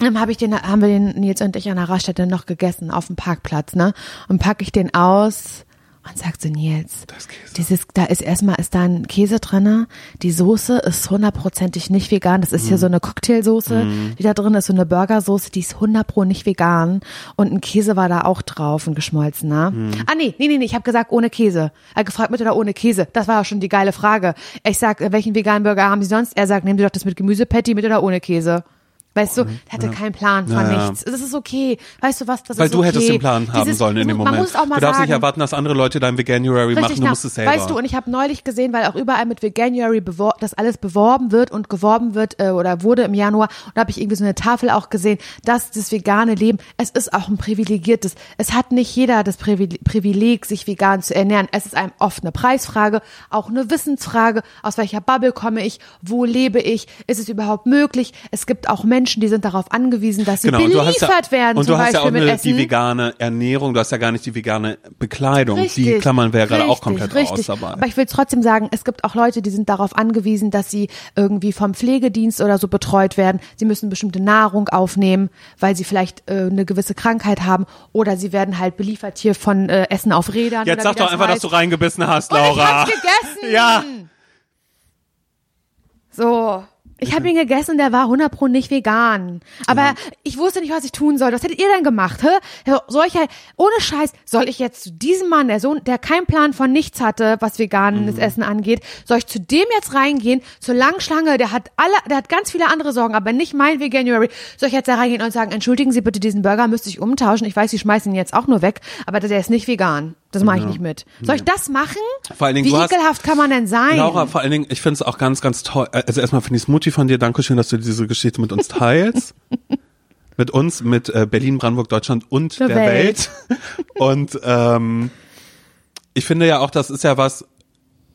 [0.02, 2.90] ähm, habe ich den, haben wir den Nils und ich an der Raststätte noch gegessen
[2.90, 3.94] auf dem Parkplatz, ne?
[4.28, 5.64] Und packe ich den aus
[6.04, 7.54] und sag so Nils, ist Käse.
[7.56, 9.86] dieses, da ist erstmal ist da ein Käse drinne.
[10.22, 12.40] Die Soße ist hundertprozentig nicht vegan.
[12.40, 13.86] Das ist hier so eine Cocktailsoße,
[14.18, 17.02] die da drin ist, so eine Burgersoße, die ist hundert pro nicht vegan.
[17.36, 19.72] Und ein Käse war da auch drauf, ein geschmolzener.
[20.06, 21.70] Ah nee, nee, nee, nee, ich habe gesagt ohne Käse.
[21.94, 23.06] Er hat gefragt mit oder ohne Käse.
[23.12, 24.34] Das war auch schon die geile Frage.
[24.66, 26.36] Ich sag, äh, welchen veganen Burger haben Sie sonst?
[26.36, 28.64] Er sagt, nehmen Sie doch das mit Gemüsepatty mit oder ohne Käse.
[29.14, 30.90] Weißt du, der hatte keinen Plan von Ja, ja.
[30.90, 31.04] nichts.
[31.04, 31.76] Das ist okay.
[32.00, 32.88] Weißt du was, das Weil ist du okay.
[32.88, 34.42] hättest den Plan haben Dieses- sollen in dem man Moment.
[34.44, 37.06] muss auch mal du darfst sagen, nicht erwarten, dass andere Leute dein Veganuary machen, du
[37.06, 37.52] musst es selber.
[37.52, 40.78] Weißt du, und ich habe neulich gesehen, weil auch überall mit Veganuary bewor das alles
[40.78, 43.48] beworben wird und geworben wird äh, oder wurde im Januar.
[43.66, 46.88] Und da habe ich irgendwie so eine Tafel auch gesehen, dass das vegane Leben, es
[46.90, 48.14] ist auch ein privilegiertes.
[48.38, 51.48] Es hat nicht jeder das Privileg, Privileg, sich vegan zu ernähren.
[51.52, 54.42] Es ist einem oft eine Preisfrage, auch eine Wissensfrage.
[54.62, 55.80] Aus welcher Bubble komme ich?
[56.00, 56.86] Wo lebe ich?
[57.06, 58.12] Ist es überhaupt möglich?
[58.30, 61.68] Es gibt auch Menschen, die sind darauf angewiesen, dass sie Genau, beliefert ja, werden, und
[61.68, 64.34] du hast Beispiel ja auch eine, die vegane Ernährung, du hast ja gar nicht die
[64.34, 65.56] vegane Bekleidung.
[65.56, 67.48] die Richtig, klammern wir ja gerade auch komplett richtig.
[67.48, 67.72] raus dabei.
[67.74, 70.88] Aber ich will trotzdem sagen, es gibt auch Leute, die sind darauf angewiesen, dass sie
[71.16, 73.40] irgendwie vom Pflegedienst oder so betreut werden.
[73.56, 78.32] Sie müssen bestimmte Nahrung aufnehmen, weil sie vielleicht äh, eine gewisse Krankheit haben oder sie
[78.32, 80.66] werden halt beliefert hier von äh, Essen auf Rädern.
[80.66, 81.44] Jetzt sag doch das einfach, dass heißt.
[81.44, 82.80] du reingebissen hast, Und ich Laura.
[82.82, 83.52] hab's gegessen.
[83.52, 83.84] Ja.
[86.10, 86.64] So.
[87.02, 89.40] Ich habe ihn gegessen, der war 100 pro nicht vegan.
[89.66, 91.32] Aber ich wusste nicht, was ich tun soll.
[91.32, 92.20] Was hättet ihr denn gemacht?
[92.22, 92.72] Hä?
[92.86, 96.26] Soll ich halt, ohne Scheiß, soll ich jetzt zu diesem Mann, der so, der keinen
[96.26, 100.76] Plan von nichts hatte, was veganes Essen angeht, soll ich zu dem jetzt reingehen, zur
[100.76, 104.28] Langschlange, der hat alle, der hat ganz viele andere Sorgen, aber nicht mein Veganuary.
[104.56, 107.48] Soll ich jetzt da reingehen und sagen, entschuldigen Sie bitte diesen Burger, müsste ich umtauschen.
[107.48, 110.14] Ich weiß, Sie schmeißen ihn jetzt auch nur weg, aber der ist nicht vegan.
[110.32, 111.04] Das mache ich nicht mit.
[111.22, 111.96] Soll ich das machen?
[112.36, 113.96] Vor allen Dingen, Wie du hast- ekelhaft kann man denn sein?
[113.98, 115.86] Laura, vor allen Dingen, ich finde es auch ganz, ganz toll.
[115.92, 117.18] Also erstmal finde ich es mutig von dir.
[117.18, 119.34] Dankeschön, dass du diese Geschichte mit uns teilst.
[120.36, 123.30] mit uns, mit äh, Berlin, Brandenburg, Deutschland und Der der, Welt.
[123.48, 123.60] Welt.
[123.96, 125.10] und ähm,
[126.14, 127.44] ich finde ja auch, das ist ja was,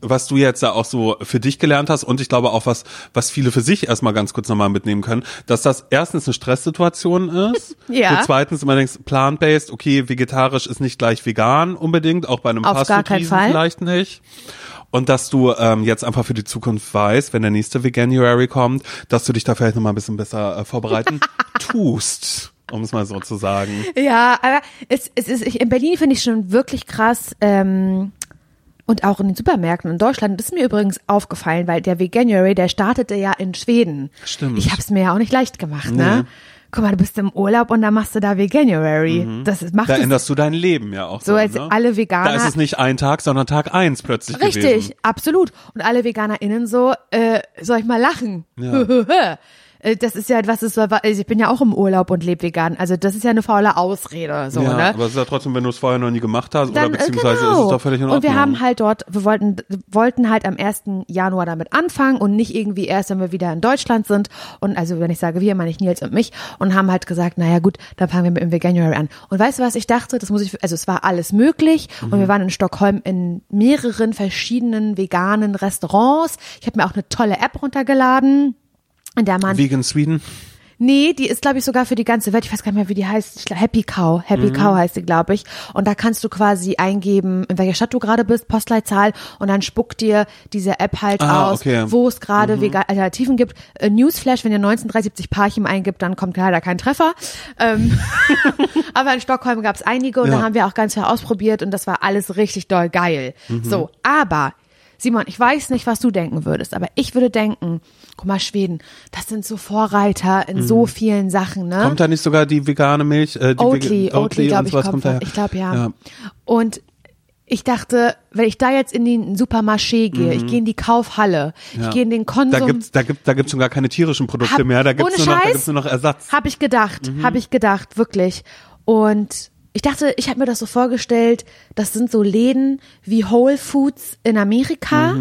[0.02, 2.84] was du jetzt ja auch so für dich gelernt hast und ich glaube auch was,
[3.14, 7.30] was viele für sich erstmal ganz kurz nochmal mitnehmen können, dass das erstens eine Stresssituation
[7.30, 7.76] ist.
[7.90, 8.18] Ja.
[8.18, 12.66] Du zweitens immer denkst, plant-based, okay, vegetarisch ist nicht gleich vegan unbedingt, auch bei einem
[12.66, 13.50] Auf gar keinen Fastfood-Riesen Fall.
[13.50, 14.22] vielleicht nicht.
[14.92, 18.84] Und dass du ähm, jetzt einfach für die Zukunft weißt, wenn der nächste Veganuary kommt,
[19.10, 21.20] dass du dich da vielleicht nochmal ein bisschen besser äh, vorbereiten
[21.60, 23.86] tust, um es mal so zu sagen.
[23.96, 28.12] Ja, aber es, es ist, ich, in Berlin finde ich schon wirklich krass, ähm,
[28.88, 32.56] und auch in den Supermärkten in Deutschland, das ist mir übrigens aufgefallen, weil der Veganuary,
[32.56, 34.10] der startete ja in Schweden.
[34.26, 34.58] Stimmt.
[34.58, 36.26] Ich habe es mir ja auch nicht leicht gemacht, ne?
[36.70, 39.26] Guck mal, du bist im Urlaub und dann machst du da Veganuary.
[39.46, 41.22] Das ist- macht Da änderst du dein Leben ja auch.
[41.22, 41.68] so, als ne?
[41.72, 42.30] alle Veganer.
[42.32, 44.94] Da ist es nicht ein Tag, sondern Tag eins plötzlich Richtig, gewesen.
[45.02, 45.52] absolut.
[45.76, 48.44] Und alle VeganerInnen so, äh, soll ich mal lachen?
[48.60, 48.86] Ja.
[49.80, 52.44] äh, das ist ja was ist so, ich bin ja auch im Urlaub und lebe
[52.44, 52.76] vegan.
[52.78, 54.84] Also das ist ja eine faule Ausrede, so, ja, ne?
[54.90, 56.96] aber es ist ja trotzdem, wenn du es vorher noch nie gemacht hast, Dann, oder
[56.96, 57.52] äh, beziehungsweise genau.
[57.54, 58.18] ist es doch völlig in Ordnung.
[58.18, 59.56] Und wir haben halt dort, wir wollten,
[59.88, 60.84] wollten halt am 1.
[61.08, 64.30] Januar damit anfangen und nicht irgendwie erst, wenn wir wieder in Deutschland sind.
[64.60, 67.38] Und also wenn ich sage wir, meine ich Nils und mich und haben halt gesagt,
[67.38, 69.10] naja gut, dann fangen wir mit dem Veganuary an.
[69.30, 72.18] Und weißt du was, ich dachte, das muss ich, also es war alles möglich und
[72.18, 72.22] Mhm.
[72.22, 76.38] wir waren in Stockholm in mehreren verschiedenen veganen Restaurants.
[76.60, 78.56] Ich habe mir auch eine tolle App runtergeladen.
[79.18, 80.22] In der man Vegan Sweden.
[80.80, 82.46] Nee, die ist, glaube ich, sogar für die ganze Welt.
[82.46, 83.48] Ich weiß gar nicht mehr, wie die heißt.
[83.48, 84.22] Glaub, Happy Cow.
[84.24, 85.44] Happy Cow heißt die, glaube ich.
[85.74, 89.64] Und da kannst du quasi eingeben, in welcher Stadt du gerade bist, Postleitzahl, und dann
[89.64, 91.86] spuckt dir diese App halt Ah, aus, okay.
[91.88, 93.56] wo es gerade vegan Alternativen gibt.
[93.80, 97.14] Äh, Newsflash, wenn ihr 1973 Parchim eingibt, dann kommt leider kein Treffer.
[97.60, 97.98] Ähm,
[98.94, 100.38] aber in Stockholm gab es einige und Ja.
[100.38, 103.34] da haben wir auch ganz viel ausprobiert und das war alles richtig doll geil.
[103.64, 104.54] So, aber
[104.98, 107.82] Simon, ich weiß nicht, was du denken würdest, aber ich würde denken,
[108.16, 108.80] guck mal, Schweden,
[109.12, 111.82] das sind so Vorreiter in so vielen Sachen, ne?
[111.84, 113.36] Kommt da nicht sogar die vegane Milch?
[113.36, 115.22] Äh, die Oatly, Oatly, und glaube ich, sowas kommt daher?
[115.22, 115.74] ich glaube ja.
[115.76, 115.90] ja.
[116.46, 116.82] Und
[117.50, 121.54] ich dachte, wenn ich da jetzt in den Supermarché gehe, ich gehe in die Kaufhalle,
[121.72, 121.84] ich Mhm.
[121.84, 121.90] Ja.
[121.92, 124.56] gehe in den Konsum, Da gibt's, da gibt, da gibt's schon gar keine tierischen Produkte
[124.58, 124.84] Hab- mehr.
[124.84, 125.52] Da gibt's nur noch, da Scheiß?
[125.54, 126.32] gibt's nur noch Ersatz.
[126.34, 127.24] Habe ich gedacht, Mhm.
[127.24, 128.44] habe ich gedacht, wirklich.
[128.84, 133.60] Und ich dachte, ich habe mir das so vorgestellt, das sind so Läden wie Whole
[133.60, 135.12] Foods in Amerika.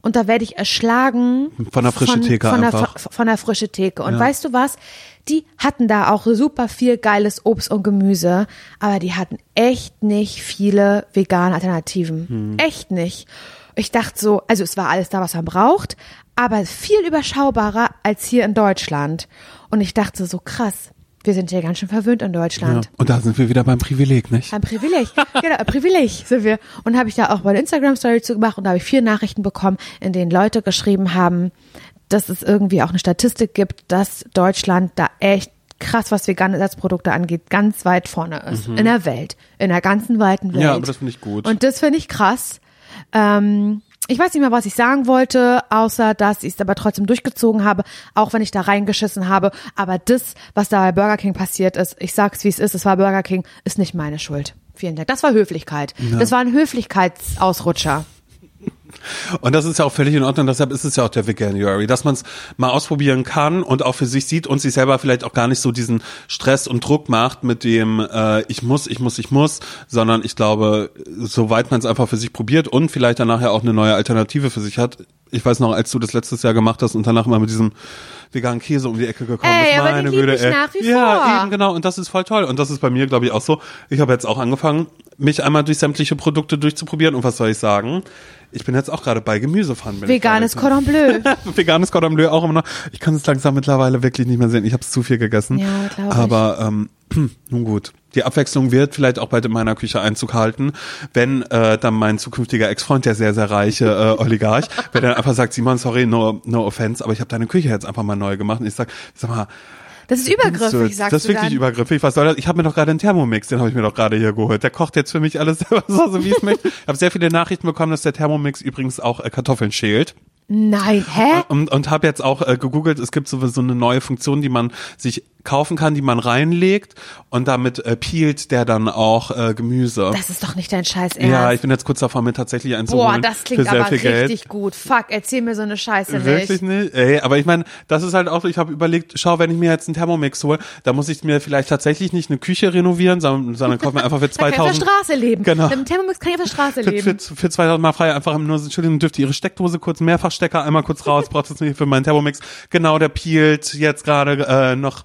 [0.00, 1.50] Und da werde ich erschlagen.
[1.56, 1.66] Mhm.
[1.72, 2.94] Von der frischen Theke von einfach.
[2.94, 4.04] Der, von der frische Theke.
[4.04, 4.76] Und weißt du was?
[5.28, 8.46] Die hatten da auch super viel geiles Obst und Gemüse,
[8.78, 12.52] aber die hatten echt nicht viele vegane Alternativen.
[12.52, 12.58] Mhm.
[12.58, 13.26] Echt nicht.
[13.74, 15.96] Ich dachte so, also es war alles da, was man braucht,
[16.36, 19.26] aber viel überschaubarer als hier in Deutschland.
[19.68, 20.92] Und ich dachte so, krass,
[21.24, 22.40] wir sind ja ganz schön verwöhnt in Ja.
[22.40, 22.88] Deutschland.
[22.96, 24.52] Und da sind wir wieder beim Privileg, nicht?
[24.54, 25.08] Ein Privileg.
[25.42, 26.58] genau, Privileg sind wir.
[26.84, 29.42] Und habe ich da auch meine Instagram-Story zu gemacht und da habe ich vier Nachrichten
[29.42, 31.52] bekommen, in denen Leute geschrieben haben,
[32.08, 37.12] dass es irgendwie auch eine Statistik gibt, dass Deutschland da echt krass, was vegane Ersatzprodukte
[37.12, 38.66] angeht, ganz weit vorne ist.
[38.68, 39.36] In der Welt.
[39.58, 40.56] In der ganzen weiten Welt.
[40.56, 40.62] Mhm.
[40.62, 41.46] Ja, aber das finde ich gut.
[41.46, 42.60] Und das finde ich krass.
[43.12, 47.06] Ähm, ich weiß nicht mehr, was ich sagen wollte, außer dass ich es aber trotzdem
[47.06, 47.84] durchgezogen habe,
[48.14, 49.52] auch wenn ich da reingeschissen habe.
[49.76, 52.84] Aber das, was da bei Burger King passiert ist, ich sag's wie es ist, es
[52.84, 54.54] war Burger King, ist nicht meine Schuld.
[54.74, 55.08] Vielen Dank.
[55.08, 55.94] Das war Höflichkeit.
[56.18, 58.04] Das war ein Höflichkeitsausrutscher.
[59.40, 61.86] Und das ist ja auch völlig in Ordnung, deshalb ist es ja auch der Veganuary,
[61.86, 62.24] dass man es
[62.56, 65.60] mal ausprobieren kann und auch für sich sieht und sich selber vielleicht auch gar nicht
[65.60, 69.60] so diesen Stress und Druck macht mit dem äh, ich muss, ich muss, ich muss,
[69.86, 73.62] sondern ich glaube, soweit man es einfach für sich probiert und vielleicht danach ja auch
[73.62, 74.98] eine neue Alternative für sich hat.
[75.30, 77.72] Ich weiß noch, als du das letztes Jahr gemacht hast und danach mal mit diesem
[78.32, 80.50] veganen Käse um die Ecke gekommen Ey, den meine Güte, ich ey.
[80.50, 81.42] nach wie ja, vor.
[81.42, 83.40] eben genau und das ist voll toll und das ist bei mir glaube ich auch
[83.40, 83.60] so.
[83.88, 84.86] Ich habe jetzt auch angefangen,
[85.18, 88.02] mich einmal durch sämtliche Produkte durchzuprobieren und was soll ich sagen?
[88.52, 90.06] Ich bin jetzt auch gerade bei Gemüsepfannen.
[90.06, 90.56] Veganes.
[90.56, 91.20] Cordon Bleu.
[91.54, 92.64] Veganes Cordon Bleu auch immer noch.
[92.92, 94.64] Ich kann es langsam mittlerweile wirklich nicht mehr sehen.
[94.64, 95.58] Ich habe es zu viel gegessen.
[95.58, 96.16] Ja, glaub ich.
[96.16, 96.90] Aber ähm,
[97.50, 97.92] nun gut.
[98.14, 100.72] Die Abwechslung wird vielleicht auch bald in meiner Küche Einzug halten,
[101.14, 105.18] wenn äh, dann mein zukünftiger Ex-Freund, der sehr, sehr reiche äh, Oligarch, wenn er dann
[105.18, 108.16] einfach sagt, Simon, sorry, no, no offense, aber ich habe deine Küche jetzt einfach mal
[108.16, 108.60] neu gemacht.
[108.60, 109.46] Und ich sag, sag mal,
[110.10, 111.56] Das ist du übergriffig, sagst Das ist du wirklich dann.
[111.56, 112.02] übergriffig.
[112.02, 112.36] Was soll das?
[112.36, 114.62] Ich habe mir doch gerade einen Thermomix, den habe ich mir doch gerade hier geholt.
[114.62, 116.68] Der kocht jetzt für mich alles selber so, so wie ich möchte.
[116.68, 120.14] Ich habe sehr viele Nachrichten bekommen, dass der Thermomix übrigens auch äh, Kartoffeln schält.
[120.48, 121.44] Nein, hä?
[121.46, 124.48] Und, und habe jetzt auch äh, gegoogelt, es gibt so, so eine neue Funktion, die
[124.48, 126.94] man sich kaufen kann, die man reinlegt
[127.30, 130.10] und damit äh, peelt der dann auch äh, Gemüse.
[130.14, 131.32] Das ist doch nicht dein Scheiß Ernst.
[131.32, 134.02] ja, ich bin jetzt kurz davor, mir tatsächlich einen zu Boah, das klingt aber richtig
[134.02, 134.48] Geld.
[134.48, 134.74] gut.
[134.74, 136.24] Fuck, erzähl mir so eine Scheiße nicht.
[136.26, 136.94] Wirklich nicht?
[136.94, 139.70] Ey, aber ich meine, das ist halt auch ich habe überlegt, schau, wenn ich mir
[139.70, 143.54] jetzt einen Thermomix hole, da muss ich mir vielleicht tatsächlich nicht eine Küche renovieren, sondern,
[143.54, 145.42] sondern kaufe mir einfach für Da kann ich auf 2000 der Straße leben.
[145.42, 145.64] Genau.
[145.64, 147.18] Mit dem Thermomix kann ich auf der Straße für, leben.
[147.18, 151.06] für, für 2000 Mal frei einfach nur, Entschuldigung, dürfte Ihre Steckdose kurz, Mehrfachstecker einmal kurz
[151.06, 152.40] raus, braucht es nicht für meinen Thermomix.
[152.70, 155.04] Genau, der peelt jetzt gerade äh, noch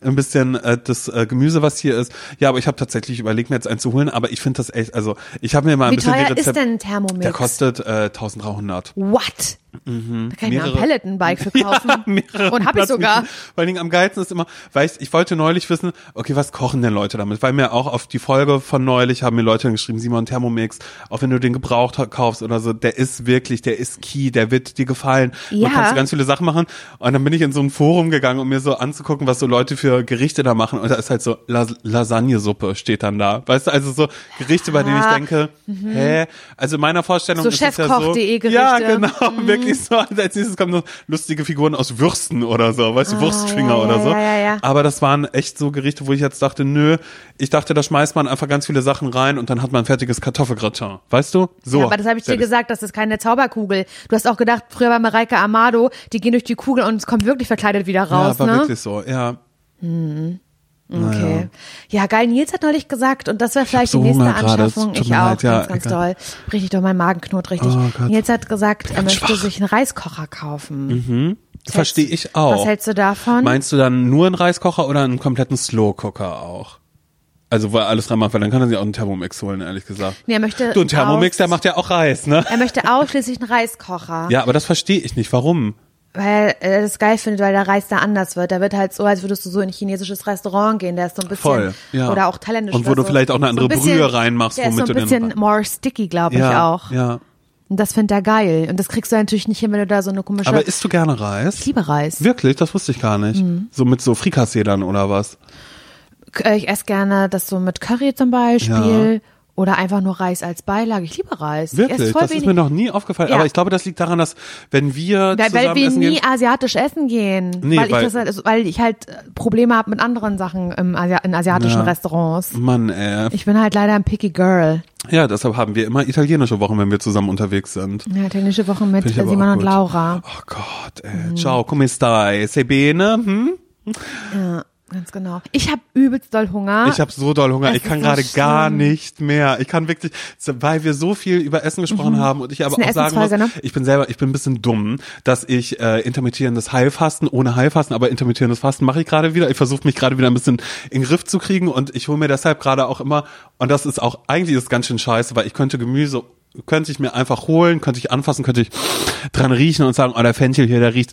[0.00, 2.12] ein bisschen äh, das äh, Gemüse, was hier ist.
[2.38, 4.70] Ja, aber ich habe tatsächlich überlegt, mir jetzt einen zu holen, aber ich finde das
[4.72, 6.78] echt, also ich habe mir mal ein Wie bisschen teuer die ist Rezept, denn ein
[6.78, 7.20] Thermomix?
[7.20, 8.92] der kostet äh, 1300.
[8.96, 9.58] What?
[9.84, 11.90] Da kann ich mir ein Mehrere- Pelletenbike für kaufen.
[12.06, 13.24] mehrere Und hab ich sogar.
[13.24, 16.52] Vor allen Dingen am geilsten ist immer, weil ich, ich wollte neulich wissen, okay, was
[16.52, 17.42] kochen denn Leute damit?
[17.42, 20.78] Weil mir auch auf die Folge von neulich haben mir Leute geschrieben, Simon Thermomix,
[21.10, 24.50] auch wenn du den gebraucht kaufst oder so, der ist wirklich, der ist key, der
[24.50, 25.32] wird dir gefallen.
[25.50, 25.68] Ja.
[25.68, 26.66] Man kannst du ganz viele Sachen machen.
[26.98, 29.46] Und dann bin ich in so ein Forum gegangen, um mir so anzugucken, was so
[29.46, 33.18] Leute für für Gerichte da machen und da ist halt so Las Lasagnesuppe steht dann
[33.18, 33.42] da.
[33.46, 34.08] Weißt du, also so
[34.38, 36.26] Gerichte, bei denen ich denke, hä?
[36.56, 38.12] Also in meiner Vorstellung So ist es ja so.
[38.12, 38.48] Gerichte.
[38.48, 39.08] Ja, genau,
[39.46, 39.96] wirklich so.
[39.96, 43.78] Als nächstes kommen so lustige Figuren aus Würsten oder so, weißt du, Ah, Wurstfinger ja,
[43.78, 44.10] ja, oder so.
[44.10, 44.58] ja, ja, ja.
[44.62, 46.98] Aber das waren echt so Gerichte, wo ich jetzt dachte, nö,
[47.38, 49.86] ich dachte, da schmeißt man einfach ganz viele Sachen rein und dann hat man ein
[49.86, 50.98] fertiges Kartoffelgratin.
[51.10, 51.48] Weißt du?
[51.64, 51.80] So.
[51.80, 53.86] Ja, aber das habe ich dir gesagt, das ist keine Zauberkugel.
[54.08, 57.06] Du hast auch gedacht, früher bei Mareike Amado, die gehen durch die Kugel und es
[57.06, 58.58] kommt wirklich verkleidet wieder raus, Ja, war ne?
[58.60, 59.36] wirklich so, ja.
[60.90, 61.48] Okay.
[61.90, 62.26] Ja, geil.
[62.28, 64.94] Nils hat neulich gesagt, und das wäre vielleicht so die nächste Anschaffung.
[64.94, 66.14] Ich auch, leid, ja, ganz, ganz egal.
[66.14, 66.22] doll.
[66.52, 67.72] Richtig durch meinen Magenknot, richtig.
[67.74, 68.04] Oh.
[68.04, 69.36] Nils hat gesagt, er möchte schwach.
[69.36, 71.36] sich einen Reiskocher kaufen.
[71.66, 72.60] Was Verstehe ich auch.
[72.60, 73.44] Was hältst du davon?
[73.44, 76.78] Meinst du dann nur einen Reiskocher oder einen kompletten Slow Cooker auch?
[77.50, 79.86] Also, wo er alles reinmacht, weil dann kann er sich auch einen Thermomix holen, ehrlich
[79.86, 80.16] gesagt.
[80.26, 82.44] Nee, er möchte Du, ein Thermomix, der macht ja auch Reis, ne?
[82.48, 84.28] er möchte ausschließlich einen Reiskocher.
[84.30, 85.32] Ja, aber das verstehe ich nicht.
[85.32, 85.74] Warum?
[86.20, 88.50] Weil er das geil findet, weil der Reis da anders wird.
[88.50, 90.96] Der wird halt so, als würdest du so in ein chinesisches Restaurant gehen.
[90.96, 92.10] Der ist so ein bisschen, Voll, ja.
[92.10, 92.74] oder auch thailändisch.
[92.74, 93.08] Und wo du so.
[93.08, 95.02] vielleicht auch eine andere so ein bisschen, Brühe reinmachst, der ist so womit ein du
[95.02, 96.90] bisschen more sticky, glaube ich ja, auch.
[96.90, 97.20] ja.
[97.68, 98.66] Und das findet er geil.
[98.68, 100.82] Und das kriegst du natürlich nicht hin, wenn du da so eine komische, Aber isst
[100.82, 101.60] du gerne Reis?
[101.60, 102.24] ich liebe Reis.
[102.24, 102.56] Wirklich?
[102.56, 103.44] Das wusste ich gar nicht.
[103.44, 103.68] Mhm.
[103.70, 105.38] So mit so Frikassee dann oder was?
[106.42, 109.20] Äh, Ich esse gerne das so mit Curry zum Beispiel.
[109.58, 111.04] Oder einfach nur Reis als Beilage.
[111.04, 111.72] Ich liebe Reis.
[111.72, 112.12] Ich Wirklich?
[112.12, 112.46] Das ist wenig.
[112.46, 113.30] mir noch nie aufgefallen.
[113.30, 113.34] Ja.
[113.34, 114.36] Aber ich glaube, das liegt daran, dass
[114.70, 117.50] wenn wir weil, zusammen weil wir essen nie gehen, asiatisch essen gehen.
[117.64, 120.70] Nee, weil, ich weil- das halt, also, weil ich halt Probleme habe mit anderen Sachen
[120.70, 121.82] im Asi in asiatischen Ja.
[121.82, 122.52] Restaurants.
[122.56, 123.30] Mann, ey.
[123.32, 124.84] Ich bin halt leider ein picky Girl.
[125.10, 128.04] Ja, deshalb haben wir immer italienische Wochen, wenn wir zusammen unterwegs sind.
[128.14, 129.62] Ja, italienische Woche mit ich Simon und.
[129.64, 130.22] Laura.
[130.24, 131.34] Oh Gott, ey.
[131.34, 132.46] Ciao, come stai?
[132.46, 133.14] Sei bene?
[133.24, 133.50] Hm?
[134.34, 135.42] Ja, ganz genau.
[135.52, 136.86] Ich habe übelst doll Hunger.
[136.90, 137.70] Ich habe so doll Hunger.
[137.70, 139.58] Es Ich kann so gerade gar nicht mehr.
[139.60, 140.12] Ich kann wirklich,
[140.46, 142.84] weil wir so viel über Essen gesprochen haben und ich aber Mhm.
[142.84, 143.50] Auch sagen muss, ne?
[143.62, 147.94] ich bin selber, ich bin ein bisschen dumm, dass ich äh, intermittierendes Heilfasten ohne Heilfasten,
[147.94, 149.50] aber intermittierendes Fasten mache ich gerade wieder.
[149.50, 150.58] Ich versuche mich gerade wieder ein bisschen
[150.90, 153.24] in den Griff zu kriegen und ich hole mir deshalb gerade auch immer
[153.58, 156.22] und das ist auch eigentlich ist ganz schön scheiße, weil ich könnte Gemüse
[156.66, 158.70] könnte ich mir einfach holen, könnte ich anfassen, könnte ich
[159.32, 161.12] dran riechen und sagen, oh, der Fenchel hier, der riecht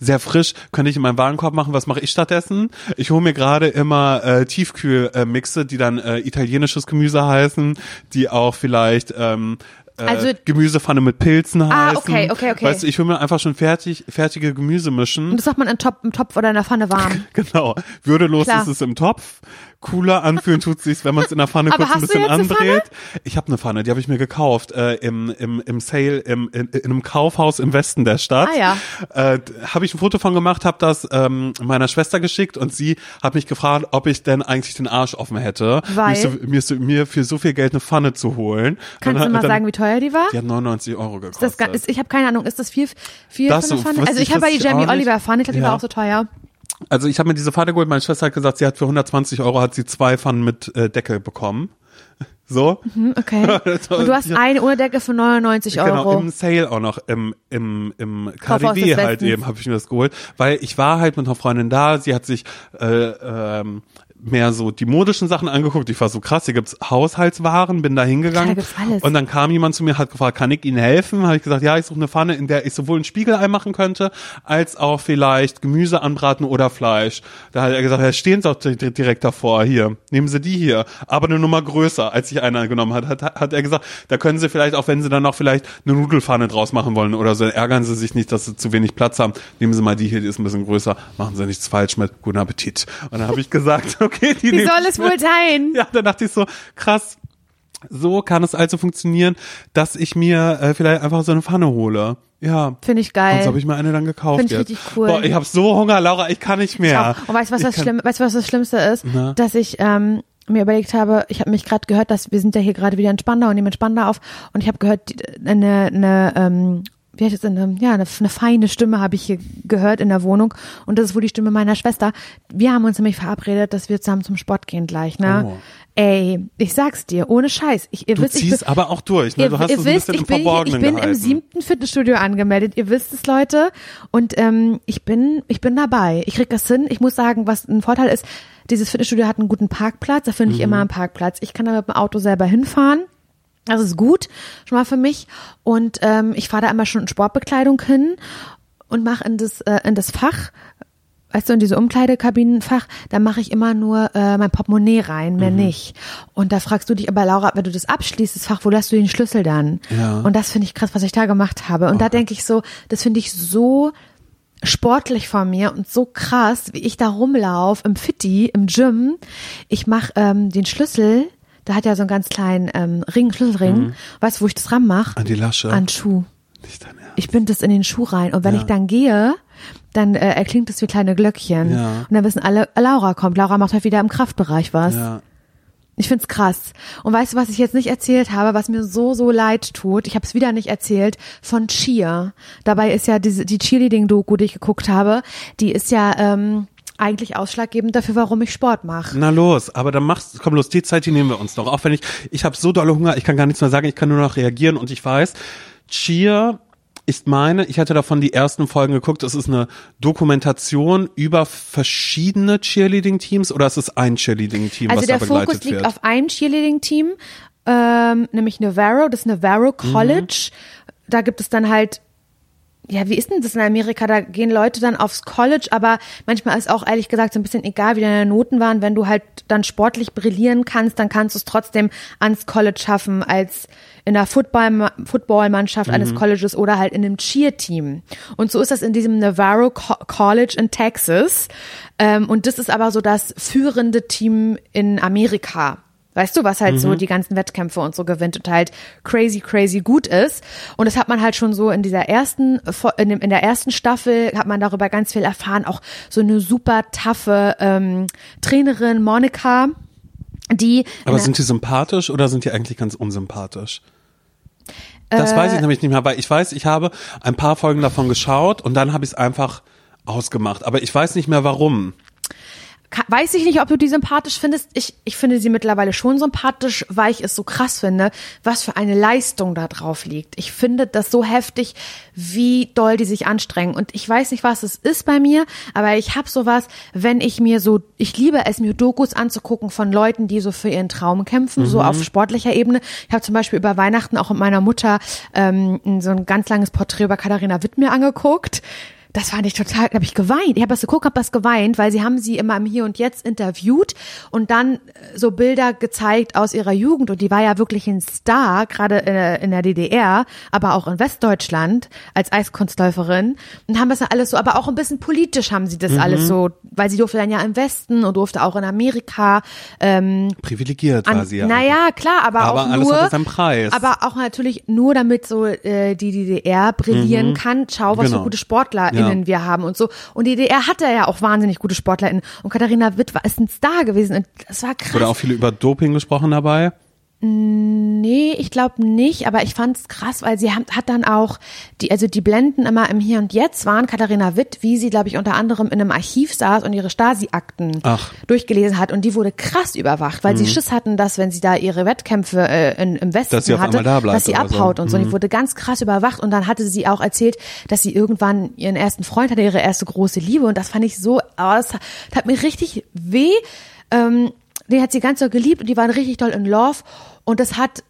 [0.00, 1.72] sehr frisch, könnte ich in meinen Warenkorb machen.
[1.72, 2.70] Was mache ich stattdessen?
[2.96, 7.78] Ich hole mir gerade immer äh, Tiefkühlmixe, die dann äh, italienisches Gemüse heißen,
[8.14, 9.58] die auch vielleicht ähm,
[9.98, 11.96] äh, Also- Gemüsepfanne mit Pilzen Ah, heißen.
[11.98, 12.64] okay, okay, okay.
[12.64, 15.30] Weißt du, ich will mir einfach schon fertig, fertige Gemüse mischen.
[15.32, 17.24] und das macht man im Topf, im Topf oder in der Pfanne warm.
[17.32, 17.74] Genau.
[18.04, 18.62] Würdelos Klar.
[18.62, 19.40] ist es im Topf.
[19.80, 22.82] Cooler anfühlen tut sich's, wenn man es in der Pfanne kurz ein bisschen andreht.
[23.22, 26.48] Ich habe eine Pfanne, die habe ich mir gekauft äh, im, im, im Sale im,
[26.52, 28.48] in, in einem Kaufhaus im Westen der Stadt.
[28.52, 28.58] Ah,
[29.14, 29.34] ja.
[29.34, 32.96] Äh, habe ich ein Foto von gemacht, habe das ähm, meiner Schwester geschickt und sie
[33.22, 36.16] hat mich gefragt, ob ich denn eigentlich den Arsch offen hätte, Weil?
[36.44, 38.78] mir, so, mir, für so viel Geld eine Pfanne zu holen.
[39.00, 40.26] Kannst Dann- du mal dann- sagen, wie teuer die war?
[40.32, 41.42] Die hat 99 Euro gekostet.
[41.42, 42.88] Das ga- ist, ich habe keine Ahnung, ist das viel,
[43.28, 44.08] viel Das für eine Pfanne?
[44.08, 44.88] Also ich habe ja die Jamie.
[44.88, 45.68] Oliver Pfanne, ich glaube, die Ja.
[45.68, 46.26] war auch so teuer.
[46.88, 49.40] Also ich habe mir diese Pfanne geholt, meine Schwester hat gesagt, sie hat für 120
[49.40, 51.70] Euro hat sie zwei Pfannen mit äh, Deckel bekommen.
[52.50, 52.80] So.
[52.94, 53.42] Hm, Okay.
[53.90, 55.88] Und du hast eine ohne Decke für 99 Euro.
[55.88, 59.86] Genau, im Sale auch noch, im, im, im KDW halt eben habe ich mir das
[59.86, 62.44] geholt, weil ich war halt mit einer Freundin da, sie hat sich
[62.80, 63.82] äh, ähm,
[64.20, 65.88] mehr so die modischen Sachen angeguckt.
[65.90, 66.76] Ich war so krass, hier gibt's
[67.12, 68.56] Haushaltswaren, bin da hingegangen.
[68.56, 69.06] Da.
[69.06, 71.22] Und dann kam jemand zu mir, hat gefragt, kann ich Ihnen helfen?
[71.24, 73.72] Habe ich gesagt, ja, ich suche eine Pfanne, in der ich sowohl ein Spiegelei machen
[73.72, 74.10] könnte,
[74.44, 77.22] als auch vielleicht Gemüse anbraten oder Fleisch.
[77.52, 80.56] Da hat er gesagt, ja, stehen Sie doch di- direkt davor, hier, nehmen Sie die
[80.56, 84.16] hier, aber eine Nummer größer, als sich einer genommen hat, hat, hat er gesagt, da
[84.18, 87.34] können Sie vielleicht, auch wenn Sie dann noch vielleicht eine Nudelpfanne draus machen wollen oder
[87.34, 90.08] so, ärgern Sie sich nicht, dass Sie zu wenig Platz haben, nehmen Sie mal die
[90.08, 92.86] hier, die ist ein bisschen größer, machen Sie nichts falsch mit, guten Appetit.
[93.10, 95.72] Und dann habe ich gesagt, okay, die Wie soll es wohl sein?
[95.74, 97.16] ja, dann dachte ich so, krass,
[97.88, 99.36] so kann es also funktionieren,
[99.72, 102.16] dass ich mir äh, vielleicht einfach so eine Pfanne hole.
[102.40, 102.76] Ja.
[102.84, 103.40] Finde ich Und geil.
[103.42, 104.70] so habe ich mir eine dann gekauft Find ich jetzt.
[104.70, 105.08] richtig cool.
[105.08, 107.16] Boah, ich habe so Hunger, Laura, ich kann nicht mehr.
[107.26, 109.04] Und weißt du, was das kann- schlimm, weißt du, was das Schlimmste ist?
[109.12, 109.32] Na?
[109.34, 112.60] Dass ich ähm, mir überlegt habe, ich habe mich gerade gehört, dass wir sind ja
[112.60, 114.20] hier gerade wieder in Spandau und nehmen in Spandau auf
[114.52, 115.00] und ich habe gehört,
[115.44, 116.84] eine, eine ähm,
[117.18, 120.08] wie heißt es denn, ähm, ja, eine, eine feine Stimme habe ich hier gehört in
[120.08, 120.54] der Wohnung
[120.86, 122.12] und das ist wohl die Stimme meiner Schwester.
[122.52, 125.44] Wir haben uns nämlich verabredet, dass wir zusammen zum Sport gehen gleich, ne?
[125.46, 125.56] Oh.
[125.94, 127.88] Ey, ich sag's dir, ohne Scheiß.
[127.90, 129.44] Ich, ihr Du wisst, ich ziehst bin, aber auch durch, ne?
[129.44, 131.14] Ihr, Du hast ihr es ein wisst, bisschen ich im bin, Verborgenen ich bin gehalten.
[131.14, 132.74] im siebten Fitnessstudio angemeldet.
[132.76, 133.70] Ihr wisst es, Leute.
[134.12, 136.22] Und ähm, ich bin, ich bin dabei.
[136.26, 136.86] Ich krieg das hin.
[136.88, 138.24] Ich muss sagen, was ein Vorteil ist,
[138.70, 140.26] dieses Fitnessstudio hat einen guten Parkplatz.
[140.26, 140.34] Da Mhm.
[140.36, 141.38] finde ich immer einen Parkplatz.
[141.40, 143.00] Ich kann da mit dem Auto selber hinfahren.
[143.68, 144.28] Das ist gut,
[144.64, 145.26] schon mal für mich.
[145.62, 148.16] Und ähm, ich fahre da immer schon in Sportbekleidung hin
[148.88, 150.50] und mache in das, äh, in das Fach,
[151.32, 155.50] weißt du, in diese Umkleidekabinenfach, da mache ich immer nur äh, mein Portemonnaie rein, mehr
[155.50, 155.94] nicht.
[156.32, 158.90] Und da fragst du dich aber, Laura, wenn du das abschließt, das Fach, wo lässt
[158.92, 159.80] du den Schlüssel dann?
[159.90, 160.20] Ja.
[160.20, 161.90] Und das finde ich krass, was ich da gemacht habe.
[161.90, 163.92] Und da denke ich so, das finde ich so
[164.62, 169.16] sportlich von mir und so krass, wie ich da rumlauf im Fitti, im Gym.
[169.68, 171.28] Ich mache ähm, den Schlüssel,
[171.68, 173.76] da hat ja so einen ganz kleinen ähm, Ring, Schlüsselring.
[173.78, 173.94] Mhm.
[174.20, 175.16] Weißt du, wo ich das ranmache?
[175.16, 175.70] An die Lasche.
[175.70, 176.24] An den Schuh.
[176.62, 177.12] Nicht dein Ernst.
[177.16, 178.60] Ich bind das in den Schuh rein und wenn Ja.
[178.60, 179.34] ich dann gehe,
[179.92, 181.70] dann äh, erklingt es wie kleine Glöckchen.
[181.72, 181.90] Ja.
[182.08, 183.36] Und dann wissen alle, Laura kommt.
[183.36, 184.94] Laura macht heute wieder im Kraftbereich was.
[184.94, 185.20] Ja.
[185.96, 186.72] Ich find's krass.
[187.02, 190.06] Und weißt du, was ich jetzt nicht erzählt habe, was mir so, so leid tut?
[190.06, 192.34] Ich habe es wieder nicht erzählt von Cheer.
[192.62, 195.22] Dabei ist ja diese, die Cheerleading-Doku, die ich geguckt habe,
[195.58, 196.68] die ist ja ähm,
[196.98, 199.16] eigentlich ausschlaggebend dafür, warum ich Sport mache.
[199.18, 201.66] Na los, aber dann machst, komm los, die Zeit, die nehmen wir uns noch.
[201.66, 203.94] Auch wenn ich, ich habe so dolle Hunger, ich kann gar nichts mehr sagen, ich
[203.94, 205.32] kann nur noch reagieren und ich weiß,
[205.88, 206.58] Cheer
[207.06, 209.66] ist meine, ich hatte davon die ersten Folgen geguckt, es ist eine
[210.00, 215.64] Dokumentation über verschiedene Cheerleading-Teams oder es ist ein Cheerleading-Team, Also was der da begleitet Fokus
[215.64, 215.86] liegt wird?
[215.86, 217.12] auf einem Cheerleading-Team,
[217.64, 220.50] ähm, nämlich Navarro, das Navarro College.
[221.08, 222.02] Da gibt es dann halt
[222.90, 224.06] ja, wie ist denn das in Amerika?
[224.06, 227.64] Da gehen Leute dann aufs College, aber manchmal ist auch ehrlich gesagt so ein bisschen
[227.64, 228.80] egal, wie deine Noten waren.
[228.80, 233.22] Wenn du halt dann sportlich brillieren kannst, dann kannst du es trotzdem ans College schaffen,
[233.22, 233.68] als
[234.04, 238.02] in der Football Footballmannschaft eines Colleges oder halt in einem Cheer-Team.
[238.36, 241.48] Und so ist das in diesem Navarro Co College in Texas.
[241.98, 245.78] Ähm, und das ist aber so das führende Team in Amerika.
[246.14, 248.72] Weißt du, was halt so die ganzen Wettkämpfe und so gewinnt und halt
[249.04, 250.42] crazy, crazy gut ist.
[250.76, 252.60] Und das hat man halt schon so in dieser ersten,
[252.96, 255.64] in, dem, in der ersten Staffel hat man darüber ganz viel erfahren.
[255.64, 255.80] Auch
[256.10, 258.08] so eine super taffe ähm,
[258.40, 259.68] Trainerin, Monika,
[260.50, 260.84] die.
[261.04, 263.82] Aber sind die sympathisch oder sind die eigentlich ganz unsympathisch?
[265.10, 266.90] Das weiß Äh, ich nämlich nicht mehr, weil ich weiß, ich habe
[267.20, 269.62] ein paar Folgen davon geschaut und dann habe ich es einfach
[270.04, 270.66] ausgemacht.
[270.66, 271.92] Aber ich weiß nicht mehr warum.
[273.08, 274.70] Weiß ich nicht, ob du die sympathisch findest.
[274.72, 278.10] Ich, ich finde sie mittlerweile schon sympathisch, weil ich es so krass finde,
[278.42, 280.38] was für eine Leistung da drauf liegt.
[280.38, 281.74] Ich finde das so heftig,
[282.14, 283.74] wie doll die sich anstrengen.
[283.74, 287.40] Und ich weiß nicht, was es ist bei mir, aber ich habe sowas, wenn ich
[287.40, 291.24] mir so, ich liebe es, mir Dokus anzugucken von Leuten, die so für ihren Traum
[291.26, 292.80] kämpfen, so auf sportlicher Ebene.
[293.06, 294.98] Ich habe zum Beispiel über Weihnachten auch mit meiner Mutter
[295.34, 298.62] ähm, so ein ganz langes Porträt über Katharina Witt mir angeguckt.
[299.12, 300.56] Das fand ich total, habe ich geweint.
[300.56, 302.98] Ich habe das geguckt, habe das geweint, weil sie haben sie immer im Hier und
[302.98, 303.94] Jetzt interviewt
[304.30, 304.78] und dann äh,
[305.16, 309.50] so Bilder gezeigt aus ihrer Jugend und die war ja wirklich ein Star, gerade in
[309.50, 313.36] der DDR, aber auch in Westdeutschland als Eiskunstläuferin
[313.66, 316.28] und haben das dann alles so, aber auch ein bisschen politisch haben sie das alles
[316.28, 319.42] so, weil sie durfte dann ja im Westen und durfte auch in Amerika
[319.80, 321.46] ähm, Privilegiert war an, sie ja.
[321.46, 323.10] naja, klar, aber, Aber auch nur,
[323.72, 327.66] aber auch natürlich nur damit so äh, die DDR brillieren kann.
[327.70, 328.18] Schau, was Genau.
[328.18, 328.38] für gute
[328.98, 329.26] SportlerInnen Ja.
[329.26, 329.88] wir haben und so.
[330.14, 332.22] Und die DDR hatte ja auch wahnsinnig gute SportlerInnen.
[332.42, 334.94] Und Katharina Witt war ist ein Star gewesen und das war krass.
[334.94, 336.72] Wurde auch viel über Doping gesprochen dabei.
[337.20, 341.38] Nee, ich glaube nicht, aber ich fand's krass, weil sie hat dann auch
[341.80, 343.88] die, also die Blenden immer im Hier und Jetzt waren.
[343.88, 347.82] Katharina Witt, wie sie, glaube ich, unter anderem in einem Archiv saß und ihre Stasi-Akten
[348.28, 348.92] durchgelesen hat.
[348.92, 352.48] Und die wurde krass überwacht, weil sie Schiss hatten, dass wenn sie da ihre Wettkämpfe
[352.48, 354.54] äh, in, im Westen Dass sie hatte, da dass sie oder so.
[354.54, 354.96] abhaut und so.
[354.96, 356.20] Und die wurde ganz krass überwacht.
[356.20, 359.86] Und dann hatte sie auch erzählt, dass sie irgendwann ihren ersten Freund hatte, ihre erste
[359.86, 360.46] große Liebe.
[360.46, 361.70] Und das fand ich so, oh, das
[362.12, 363.32] tat mir richtig weh.
[363.90, 364.30] Ähm,
[364.68, 366.78] den hat sie ganz so geliebt und die waren richtig doll in Love
[367.24, 367.82] und das hat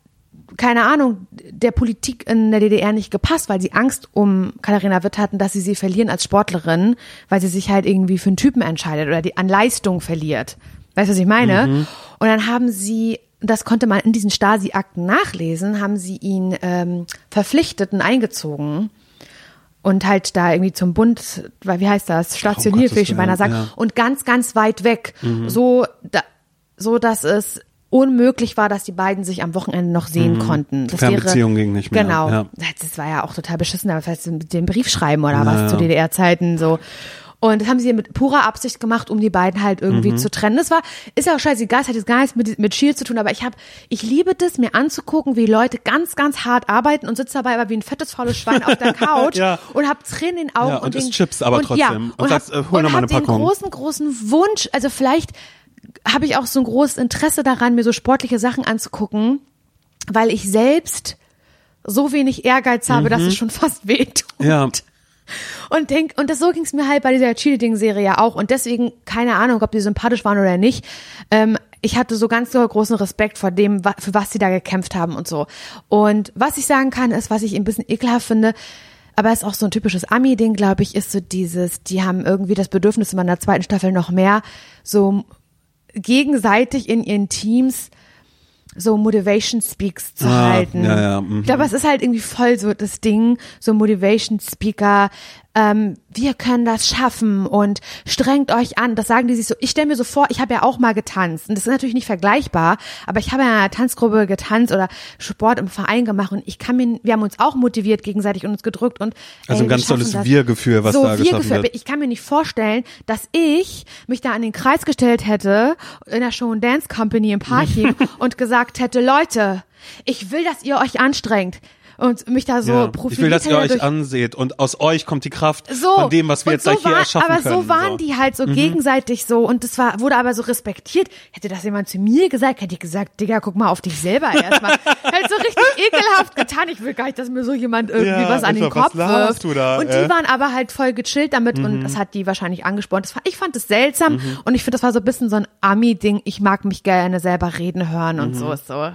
[0.56, 5.18] keine Ahnung, der Politik in der DDR nicht gepasst, weil sie Angst um Katharina Witt
[5.18, 6.96] hatten, dass sie sie verlieren als Sportlerin,
[7.28, 10.56] weil sie sich halt irgendwie für einen Typen entscheidet oder die an Leistung verliert.
[10.94, 11.86] Weißt du, was ich meine?
[12.18, 17.06] Und dann haben sie, das konnte man in diesen Stasi-Akten nachlesen, haben sie ihn ähm,
[17.30, 18.90] verpflichtet und eingezogen
[19.82, 23.36] und halt da irgendwie zum Bund, weil wie heißt das, stationiert, Gottes will ich Willen,
[23.36, 23.68] sagen, ja.
[23.76, 25.14] und ganz, ganz weit weg,
[25.46, 26.22] so, da,
[26.78, 27.60] so dass es
[27.90, 30.88] unmöglich war, dass die beiden sich am Wochenende noch sehen konnten.
[30.88, 32.28] Das Fernbeziehung ging nicht mehr, Genau.
[32.28, 32.46] ja.
[32.80, 35.70] Das war ja auch total beschissen, aber vielleicht mit dem Brief schreiben oder Ja, was
[35.70, 36.78] zu DDR-Zeiten so.
[37.40, 40.18] Und das haben sie mit purer Absicht gemacht, um die beiden halt irgendwie Mhm.
[40.18, 40.56] zu trennen.
[40.56, 40.80] Das war,
[41.14, 43.30] ist ja auch scheißegal, es hat jetzt gar nichts mit, mit Shield zu tun, aber
[43.30, 43.54] ich habe,
[43.88, 47.70] ich liebe das, mir anzugucken, wie Leute ganz, ganz hart arbeiten und sitze dabei aber
[47.70, 49.60] wie ein fettes, faules Schwein auf der Couch Ja.
[49.72, 51.78] und hab Tränen in den Augen Ja, und, und isst Chips aber und, trotzdem.
[51.78, 53.36] Ja, Und und, hab, äh, hol und noch mal hab den Packung.
[53.40, 55.30] großen, großen Wunsch, also vielleicht
[56.06, 59.40] habe ich auch so ein großes Interesse daran, mir so sportliche Sachen anzugucken,
[60.10, 61.16] weil ich selbst
[61.84, 64.26] so wenig Ehrgeiz habe, dass es schon fast wehtut.
[64.38, 64.46] Mhm.
[64.46, 64.68] Ja.
[65.70, 68.34] Und denk, und das so ging es mir halt bei dieser Cheerleading-Serie ja auch.
[68.34, 70.86] Und deswegen, keine Ahnung, ob die sympathisch waren oder nicht.
[71.30, 75.14] Ähm, ich hatte so ganz großen Respekt vor dem, für was sie da gekämpft haben
[75.14, 75.46] und so.
[75.88, 78.54] Und was ich sagen kann, ist, was ich ein bisschen ekelhaft finde,
[79.14, 82.24] aber es ist auch so ein typisches Ami-Ding, glaube ich, ist so dieses, die haben
[82.24, 84.42] irgendwie das Bedürfnis in meiner zweiten Staffel noch mehr,
[84.84, 85.24] so
[86.00, 87.90] gegenseitig in ihren Teams
[88.76, 90.84] so Motivation Speaks zu Ah, halten.
[90.84, 91.40] ja, ja, mhm.
[91.40, 95.10] Ich glaube, es ist halt irgendwie voll so das Ding, so Motivation Speaker,
[95.58, 98.94] ähm, wir können das schaffen und strengt euch an.
[98.94, 99.54] Das sagen die sich so.
[99.58, 101.94] Ich stelle mir so vor, ich habe ja auch mal getanzt und das ist natürlich
[101.96, 104.88] nicht vergleichbar, aber ich habe ja in einer Tanzgruppe getanzt oder
[105.18, 108.52] Sport im Verein gemacht und ich kann mir, wir haben uns auch motiviert gegenseitig und
[108.52, 109.14] uns gedrückt und
[109.48, 110.24] Also ey, ein ganz wir tolles.
[110.24, 111.62] Wir-Gefühl, was so, da geschaffen Wir-Gefühl.
[111.64, 111.74] wird.
[111.74, 116.20] Ich kann mir nicht vorstellen, dass ich mich da an den Kreis gestellt hätte in
[116.20, 119.64] der Show and Dance Company im Parking und gesagt hätte, Leute,
[120.04, 121.60] ich will, dass ihr euch anstrengt
[121.98, 122.86] und mich da so Ja.
[122.86, 126.10] profiliert Ich will, dass ihr euch anseht und aus euch kommt die Kraft so von
[126.10, 127.62] dem, was wir jetzt so gleich hier war- erschaffen aber können.
[127.62, 131.08] so waren die halt so gegenseitig so und das war wurde aber so respektiert.
[131.32, 134.32] Hätte das jemand zu mir gesagt, hätte ich gesagt, Digga, guck mal auf dich selber
[134.32, 134.72] erstmal.
[134.72, 136.68] Hätte so richtig ekelhaft getan.
[136.70, 139.44] Ich will gar nicht, dass mir so jemand irgendwie Ja, was an den Kopf wirft.
[139.56, 140.04] da, und äh?
[140.04, 143.06] die waren aber halt voll gechillt damit und das hat die wahrscheinlich angespornt.
[143.06, 145.36] Das war, ich fand es seltsam und ich finde, das war so ein bisschen so
[145.36, 146.22] ein Ami-Ding.
[146.24, 148.92] Ich mag mich gerne selber reden hören und so ist so.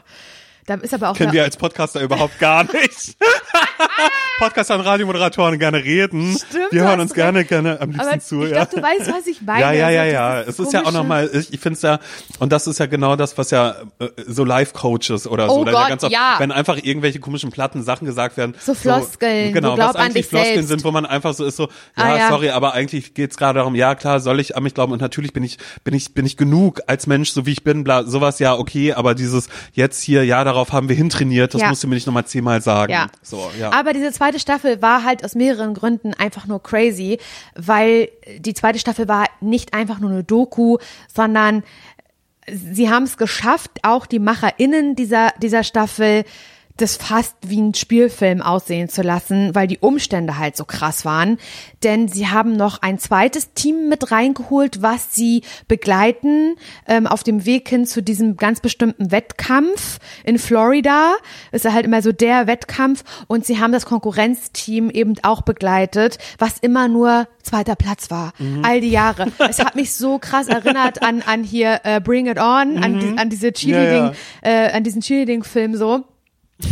[0.66, 3.18] Da ist aber auch Können eine- wir als Podcaster überhaupt gar nicht.
[4.39, 6.36] Podcaster und Radiomoderatoren gerne reden.
[6.38, 8.43] Stimmt, wir hören uns gerne, gerne am liebsten aber zu.
[8.43, 8.64] ich ja.
[8.66, 9.61] glaube, du weißt, was ich meine.
[9.61, 10.41] Ja, ja, ja, So ja.
[10.41, 11.99] Es ist ja auch nochmal, ich, ich finde es ja,
[12.39, 15.72] und das ist ja genau das, was ja äh, so Life-Coaches oder so, Oh oder
[15.74, 16.36] Gott, ganz oft, ja.
[16.39, 18.55] wenn einfach irgendwelche komischen platten Sachen gesagt werden.
[18.59, 20.70] So Floskeln, genau, du glaub was eigentlich Floskeln selbst.
[20.70, 21.64] sind, wo man einfach so ist so,
[21.97, 22.30] ja, Ah, ja.
[22.30, 25.34] sorry, aber eigentlich geht's gerade darum, ja klar, soll ich an mich glauben und natürlich
[25.34, 28.39] bin ich, bin ich, bin ich genug als Mensch, so wie ich bin, bla, sowas
[28.39, 31.69] ja okay, aber dieses jetzt hier, ja, darauf haben wir hintrainiert, das Ja.
[31.69, 32.91] musst du mir nicht nochmal zehnmal sagen.
[32.91, 33.07] Ja.
[33.21, 33.71] So, ja.
[33.71, 37.19] Aber diese zweite Staffel war halt aus mehreren Gründen einfach nur crazy,
[37.55, 40.77] weil die zweite Staffel war nicht einfach nur eine Doku,
[41.13, 41.63] sondern
[42.47, 46.25] sie haben es geschafft, auch die MacherInnen dieser, dieser Staffel
[46.78, 51.38] das fast wie ein Spielfilm aussehen zu lassen, weil die Umstände halt so krass waren.
[51.84, 56.55] Denn sie haben noch ein zweites Team mit reingeholt, was sie begleiten
[56.88, 61.13] ähm, auf dem Weg hin zu diesem ganz bestimmten Wettkampf in Florida.
[61.51, 63.03] Ist ja halt immer so der Wettkampf.
[63.28, 68.34] Und sie haben das Konkurrenzteam eben auch begleitet, was immer nur zweiter Platz war.
[68.63, 69.28] All die Jahre.
[69.53, 73.17] Es hat mich so krass erinnert an, an hier äh, Bring It On, an, die,
[73.17, 76.05] an diese Cheerleading, Äh, an diesen Cheerleading-Film so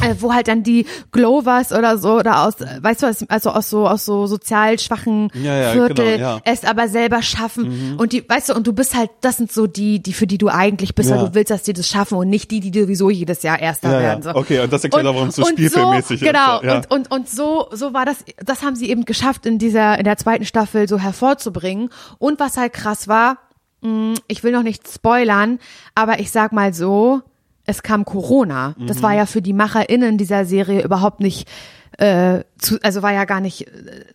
[0.01, 3.49] äh, wo halt dann die Glovers oder so oder aus, äh, weißt du was, also
[3.51, 6.35] aus so aus so sozial schwachen Ja, ja, Viertel genau, ja.
[6.35, 6.41] Mhm.
[6.45, 9.67] es aber selber schaffen und die, weißt du, und du bist halt, das sind so
[9.67, 12.29] die, die für die du eigentlich bist, weil du willst, dass die das schaffen und
[12.29, 14.23] nicht die, die sowieso jedes Jahr Erster werden.
[14.23, 14.29] So.
[14.35, 17.29] Okay, und das erklärt auch, warum es so spielfilmmäßig so, ist, Genau, und, und, und
[17.29, 20.87] so, so war das, das haben sie eben geschafft in dieser, in der zweiten Staffel
[20.87, 21.89] so hervorzubringen.
[22.17, 23.37] Und was halt krass war,
[23.81, 25.59] mh, ich will noch nicht spoilern,
[25.95, 27.21] aber ich sag mal so,
[27.71, 28.75] es kam Corona.
[28.77, 29.03] Das Mhm.
[29.03, 31.47] war ja für die MacherInnen dieser Serie überhaupt nicht,
[32.01, 34.05] äh, zu, also war ja gar nicht, äh,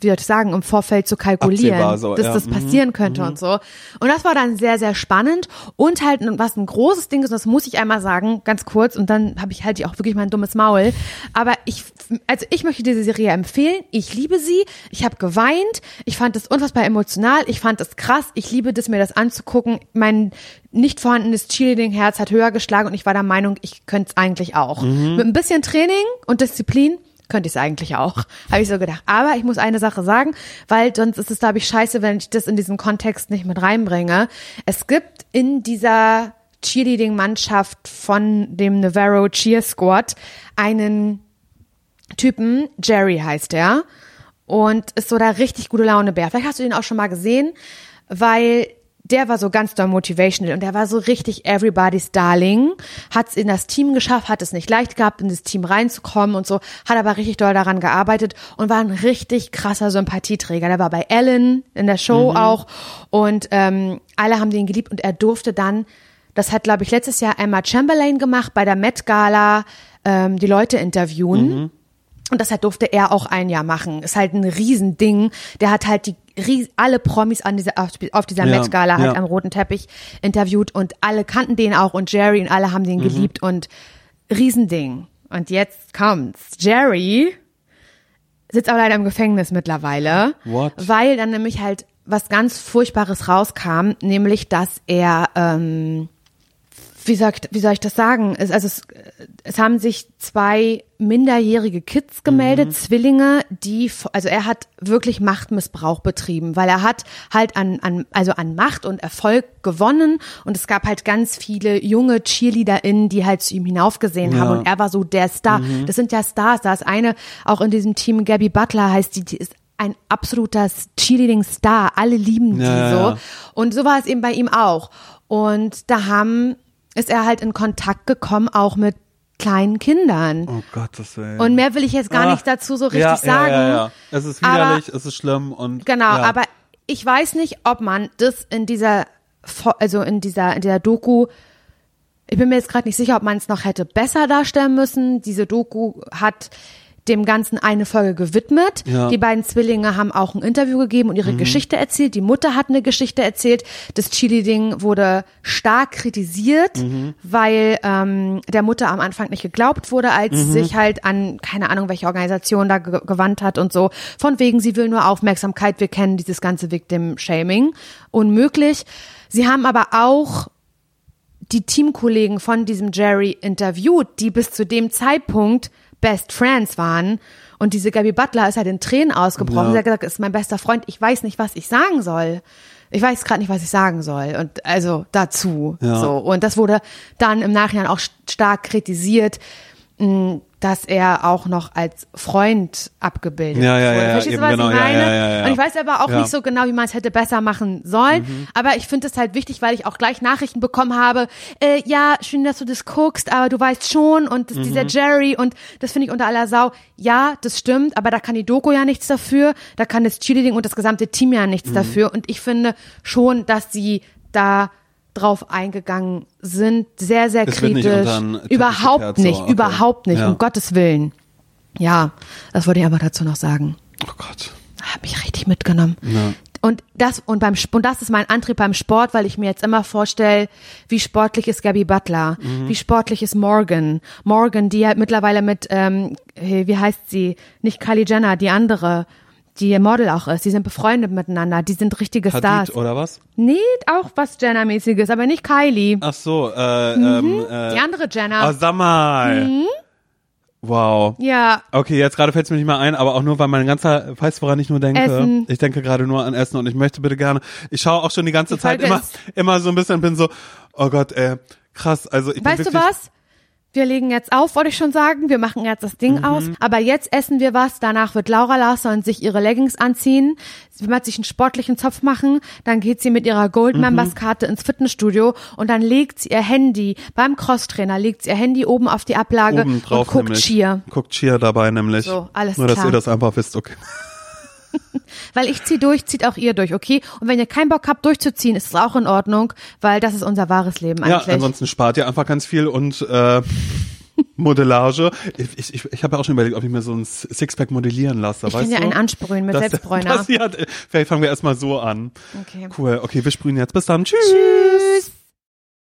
[0.00, 2.34] wie soll ich sagen, im Vorfeld zu kalkulieren, so, dass ja.
[2.34, 2.50] das Mhm.
[2.50, 3.58] passieren könnte und so.
[4.00, 7.34] Und das war dann sehr, sehr spannend und halt, was ein großes Ding ist, und
[7.34, 10.30] das muss ich einmal sagen, ganz kurz, und dann habe ich halt auch wirklich mein
[10.30, 10.92] dummes Maul.
[11.32, 11.84] Aber ich,
[12.26, 13.84] also ich möchte diese Serie empfehlen.
[13.92, 14.64] Ich liebe sie.
[14.90, 15.82] Ich habe geweint.
[16.06, 17.42] Ich fand es unfassbar emotional.
[17.46, 18.26] Ich fand es krass.
[18.34, 19.78] Ich liebe das, mir das anzugucken.
[19.92, 20.32] Mein
[20.72, 24.56] nicht vorhandenes Cheerleading-Herz hat höher geschlagen und ich war der Meinung, ich könnte es eigentlich
[24.56, 24.82] auch.
[24.82, 26.98] Mit ein bisschen Training und Disziplin
[27.28, 29.02] könnte ich es eigentlich auch, habe ich so gedacht.
[29.06, 30.34] Aber ich muss eine Sache sagen,
[30.66, 33.60] weil sonst ist es, glaube ich, scheiße, wenn ich das in diesen Kontext nicht mit
[33.60, 34.28] reinbringe.
[34.66, 40.14] Es gibt in dieser Cheerleading-Mannschaft von dem Navarro Cheer Squad
[40.56, 41.20] einen
[42.16, 43.84] Typen, Jerry heißt er,
[44.46, 46.30] und ist so der richtig gute Laune Bär.
[46.30, 47.52] Vielleicht hast du den auch schon mal gesehen,
[48.08, 48.66] weil
[49.10, 52.72] der war so ganz doll motivational und der war so richtig everybody's darling,
[53.10, 56.36] hat es in das Team geschafft, hat es nicht leicht gehabt, in das Team reinzukommen
[56.36, 60.68] und so, hat aber richtig doll daran gearbeitet und war ein richtig krasser Sympathieträger.
[60.68, 62.66] Der war bei Ellen in der Show auch
[63.10, 65.86] und ähm, alle haben den geliebt und er durfte dann,
[66.34, 69.64] das hat glaube ich letztes Jahr Emma Chamberlain gemacht, bei der Met Gala
[70.04, 71.70] ähm, die Leute interviewen.
[72.30, 74.02] Und das halt durfte er auch ein Jahr machen.
[74.02, 75.30] Ist halt ein Riesending.
[75.60, 76.14] Der hat halt die
[76.76, 79.18] alle Promis an dieser, auf, auf dieser Ja, Met Gala halt ja.
[79.18, 79.88] am roten Teppich
[80.22, 83.68] interviewt und alle kannten den auch und Jerry und alle haben den geliebt und
[84.30, 85.06] Riesending.
[85.30, 86.56] Und jetzt kommt's.
[86.58, 87.34] Jerry
[88.50, 90.34] sitzt aber leider im Gefängnis mittlerweile.
[90.44, 90.72] What?
[90.76, 96.08] Weil dann nämlich halt was ganz Furchtbares rauskam, nämlich dass er ähm,
[97.08, 98.34] wie soll ich, wie soll ich das sagen?
[98.38, 98.82] Es, also es,
[99.42, 106.56] es haben sich zwei minderjährige Kids gemeldet, Zwillinge, die, also er hat wirklich Machtmissbrauch betrieben,
[106.56, 110.84] weil er hat halt an, an, also an Macht und Erfolg gewonnen und es gab
[110.84, 114.38] halt ganz viele junge CheerleaderInnen, die halt zu ihm hinaufgesehen Ja.
[114.40, 115.60] haben und er war so der Star.
[115.86, 119.24] Das sind ja Stars, da ist eine auch in diesem Team, Gabby Butler heißt die,
[119.24, 120.66] die ist ein absoluter
[120.98, 121.92] Cheerleading-Star.
[121.96, 122.96] Alle lieben die Ja, so.
[122.96, 123.16] ja, ja.
[123.54, 124.90] Und so war es eben bei ihm auch.
[125.28, 126.56] Und da haben,
[126.98, 128.96] ist er halt in Kontakt gekommen, auch mit
[129.38, 130.46] kleinen Kindern.
[130.48, 131.38] Oh Gottes Willen.
[131.40, 132.32] Und mehr will ich jetzt gar Ah.
[132.32, 133.52] nicht dazu so richtig ja, sagen.
[133.52, 133.92] Ja, ja, ja.
[134.10, 135.86] Es ist Aber- widerlich, es ist schlimm und.
[135.86, 136.22] Genau, ja.
[136.24, 136.42] aber
[136.86, 139.06] ich weiß nicht, ob man das in dieser,
[139.78, 141.26] also in dieser, in dieser Doku,
[142.28, 145.22] ich bin mir jetzt gerade nicht sicher, ob man es noch hätte besser darstellen müssen.
[145.22, 146.50] Diese Doku hat
[147.08, 148.84] dem Ganzen eine Folge gewidmet.
[148.86, 149.06] Ja.
[149.06, 149.10] Mhm.
[149.10, 152.14] Die beiden Zwillinge haben auch ein Interview gegeben und ihre Geschichte erzählt.
[152.14, 153.62] Die Mutter hat eine Geschichte erzählt.
[153.94, 157.14] Das Chili-Ding wurde stark kritisiert, Mhm.
[157.22, 160.36] weil ähm, der Mutter am Anfang nicht geglaubt wurde, als Mhm.
[160.38, 163.90] sie sich halt an keine Ahnung welche Organisation da ge gewandt hat und so.
[164.18, 165.80] Von wegen, sie will nur Aufmerksamkeit.
[165.80, 167.72] Wir kennen dieses ganze Victim-Shaming.
[168.10, 168.84] Unmöglich.
[169.28, 170.48] Sie haben aber auch
[171.52, 175.70] die Teamkollegen von diesem Jerry interviewt, die bis zu dem Zeitpunkt
[176.00, 177.18] Best Friends waren.
[177.58, 179.66] Und diese Gabby Butler ist halt in Tränen ausgebrochen.
[179.66, 179.72] Ja.
[179.72, 180.84] Sie hat gesagt, ist mein bester Freund.
[180.86, 182.40] Ich weiß nicht, was ich sagen soll.
[182.90, 184.36] Ich weiß gerade nicht, was ich sagen soll.
[184.38, 185.76] Und also dazu.
[185.80, 185.96] Ja.
[186.00, 186.18] So.
[186.18, 186.80] Und das wurde
[187.18, 189.38] dann im Nachhinein auch st- stark kritisiert,
[189.98, 194.04] mh, dass er auch noch als Freund abgebildet Ja, ja, wurde.
[194.04, 195.44] ja, Verstehst du, was genau, ich meine?
[195.46, 198.48] Und ich weiß aber auch nicht so genau, wie man es hätte besser machen sollen.
[198.54, 201.28] Aber ich finde es halt wichtig, weil ich auch gleich Nachrichten bekommen habe.
[201.60, 205.36] Äh, ja, schön, dass du das guckst, aber du weißt schon und das, dieser Jerry
[205.36, 206.72] und das finde ich unter aller Sau.
[206.96, 209.54] Ja, das stimmt, aber da kann die Doku ja nichts dafür.
[209.76, 212.12] Da kann das Cheerleading und das gesamte Team ja nichts dafür.
[212.12, 214.02] Und ich finde schon, dass sie
[214.32, 214.70] da
[215.18, 218.06] drauf eingegangen sind, sehr, sehr Es nicht kritisch.
[218.06, 219.52] Teppich Überhaupt so, nicht, okay.
[219.52, 220.28] überhaupt nicht, Ja.
[220.28, 221.12] um Gottes Willen.
[221.78, 222.12] Ja,
[222.52, 223.76] das wollte ich aber dazu noch sagen.
[224.04, 224.50] Oh Gott.
[224.82, 225.96] Hat mich richtig mitgenommen.
[226.02, 226.32] Ja.
[226.60, 229.62] Und das und beim und das ist mein Antrieb beim Sport, weil ich mir jetzt
[229.62, 230.48] immer vorstelle,
[230.88, 232.68] wie sportlich ist Gabby Butler, Mhm.
[232.68, 237.78] wie sportlich ist Morgan, Morgan, die halt mittlerweile mit ähm, hey, wie heißt sie, nicht
[237.78, 239.06] Kylie Jenner, die andere,
[239.60, 242.44] die Model auch ist, die sind befreundet miteinander, die sind richtige Stars.
[242.68, 243.20] Hadid oder was?
[243.36, 243.56] Nee,
[243.90, 248.48] auch was Jenner-mäßiges, aber nicht Kylie, Ach so, äh, ähm, äh, die andere Jenner.
[248.48, 249.44] oh, sag mal.
[249.44, 249.66] Mhm.
[250.60, 251.14] Wow.
[251.20, 253.64] ja, Okay, jetzt gerade fällt es mir nicht mehr ein, aber auch nur, weil mein
[253.64, 255.00] ganzer, weißt du, woran ich nur denke?
[255.00, 255.46] Essen.
[255.48, 257.40] Ich denke gerade nur an Essen und ich möchte bitte gerne,
[257.70, 259.00] ich schaue auch schon die ganze Die Zeit immer,
[259.36, 260.28] immer so ein bisschen, bin so,
[260.72, 261.36] oh Gott, ey,
[261.74, 263.10] krass, also ich bin Weißt du wirklich, was?
[263.74, 265.28] Wir legen jetzt auf, wollte ich schon sagen.
[265.28, 266.44] Wir machen jetzt das Ding aus.
[266.58, 267.80] Aber jetzt essen wir was.
[267.80, 270.36] Danach wird Laura Larsson sich ihre Leggings anziehen.
[270.70, 272.40] Sie wird sich einen sportlichen Zopf machen.
[272.64, 276.42] Dann geht sie mit ihrer Gold Members Karte ins Fitnessstudio und dann legt sie ihr
[276.42, 280.24] Handy beim Crosstrainer, legt sie ihr Handy oben auf die Ablage oben drauf und guckt
[280.24, 280.44] nämlich.
[280.44, 280.80] Cheer.
[280.88, 282.06] Guckt Cheer dabei nämlich.
[282.06, 282.86] So, alles Nur, dass klar.
[282.86, 283.74] ihr das einfach wisst, okay.
[285.34, 287.00] Weil ich zieh durch, zieht auch ihr durch, okay?
[287.20, 290.22] Und wenn ihr keinen Bock habt durchzuziehen, ist es auch in Ordnung, weil das ist
[290.22, 291.34] unser wahres Leben Ja, eigentlich.
[291.34, 293.42] ansonsten spart ihr einfach ganz viel und äh,
[294.36, 295.10] Modellage.
[295.36, 297.70] Ich, ich, ich, ich habe ja auch schon überlegt, ob ich mir so ein Sixpack
[297.70, 298.46] modellieren lasse.
[298.48, 298.76] ich kann du?
[298.76, 300.16] einen ansprühen mit Das- Selbstbräuner.
[300.16, 300.48] Das, ja,
[300.88, 302.10] vielleicht fangen wir erstmal so an.
[302.42, 302.68] Okay.
[302.76, 303.00] Cool.
[303.02, 303.72] Okay, wir sprühen jetzt.
[303.74, 304.04] Bis dann.
[304.04, 304.18] Tschüss.
[304.30, 305.12] Tschüss.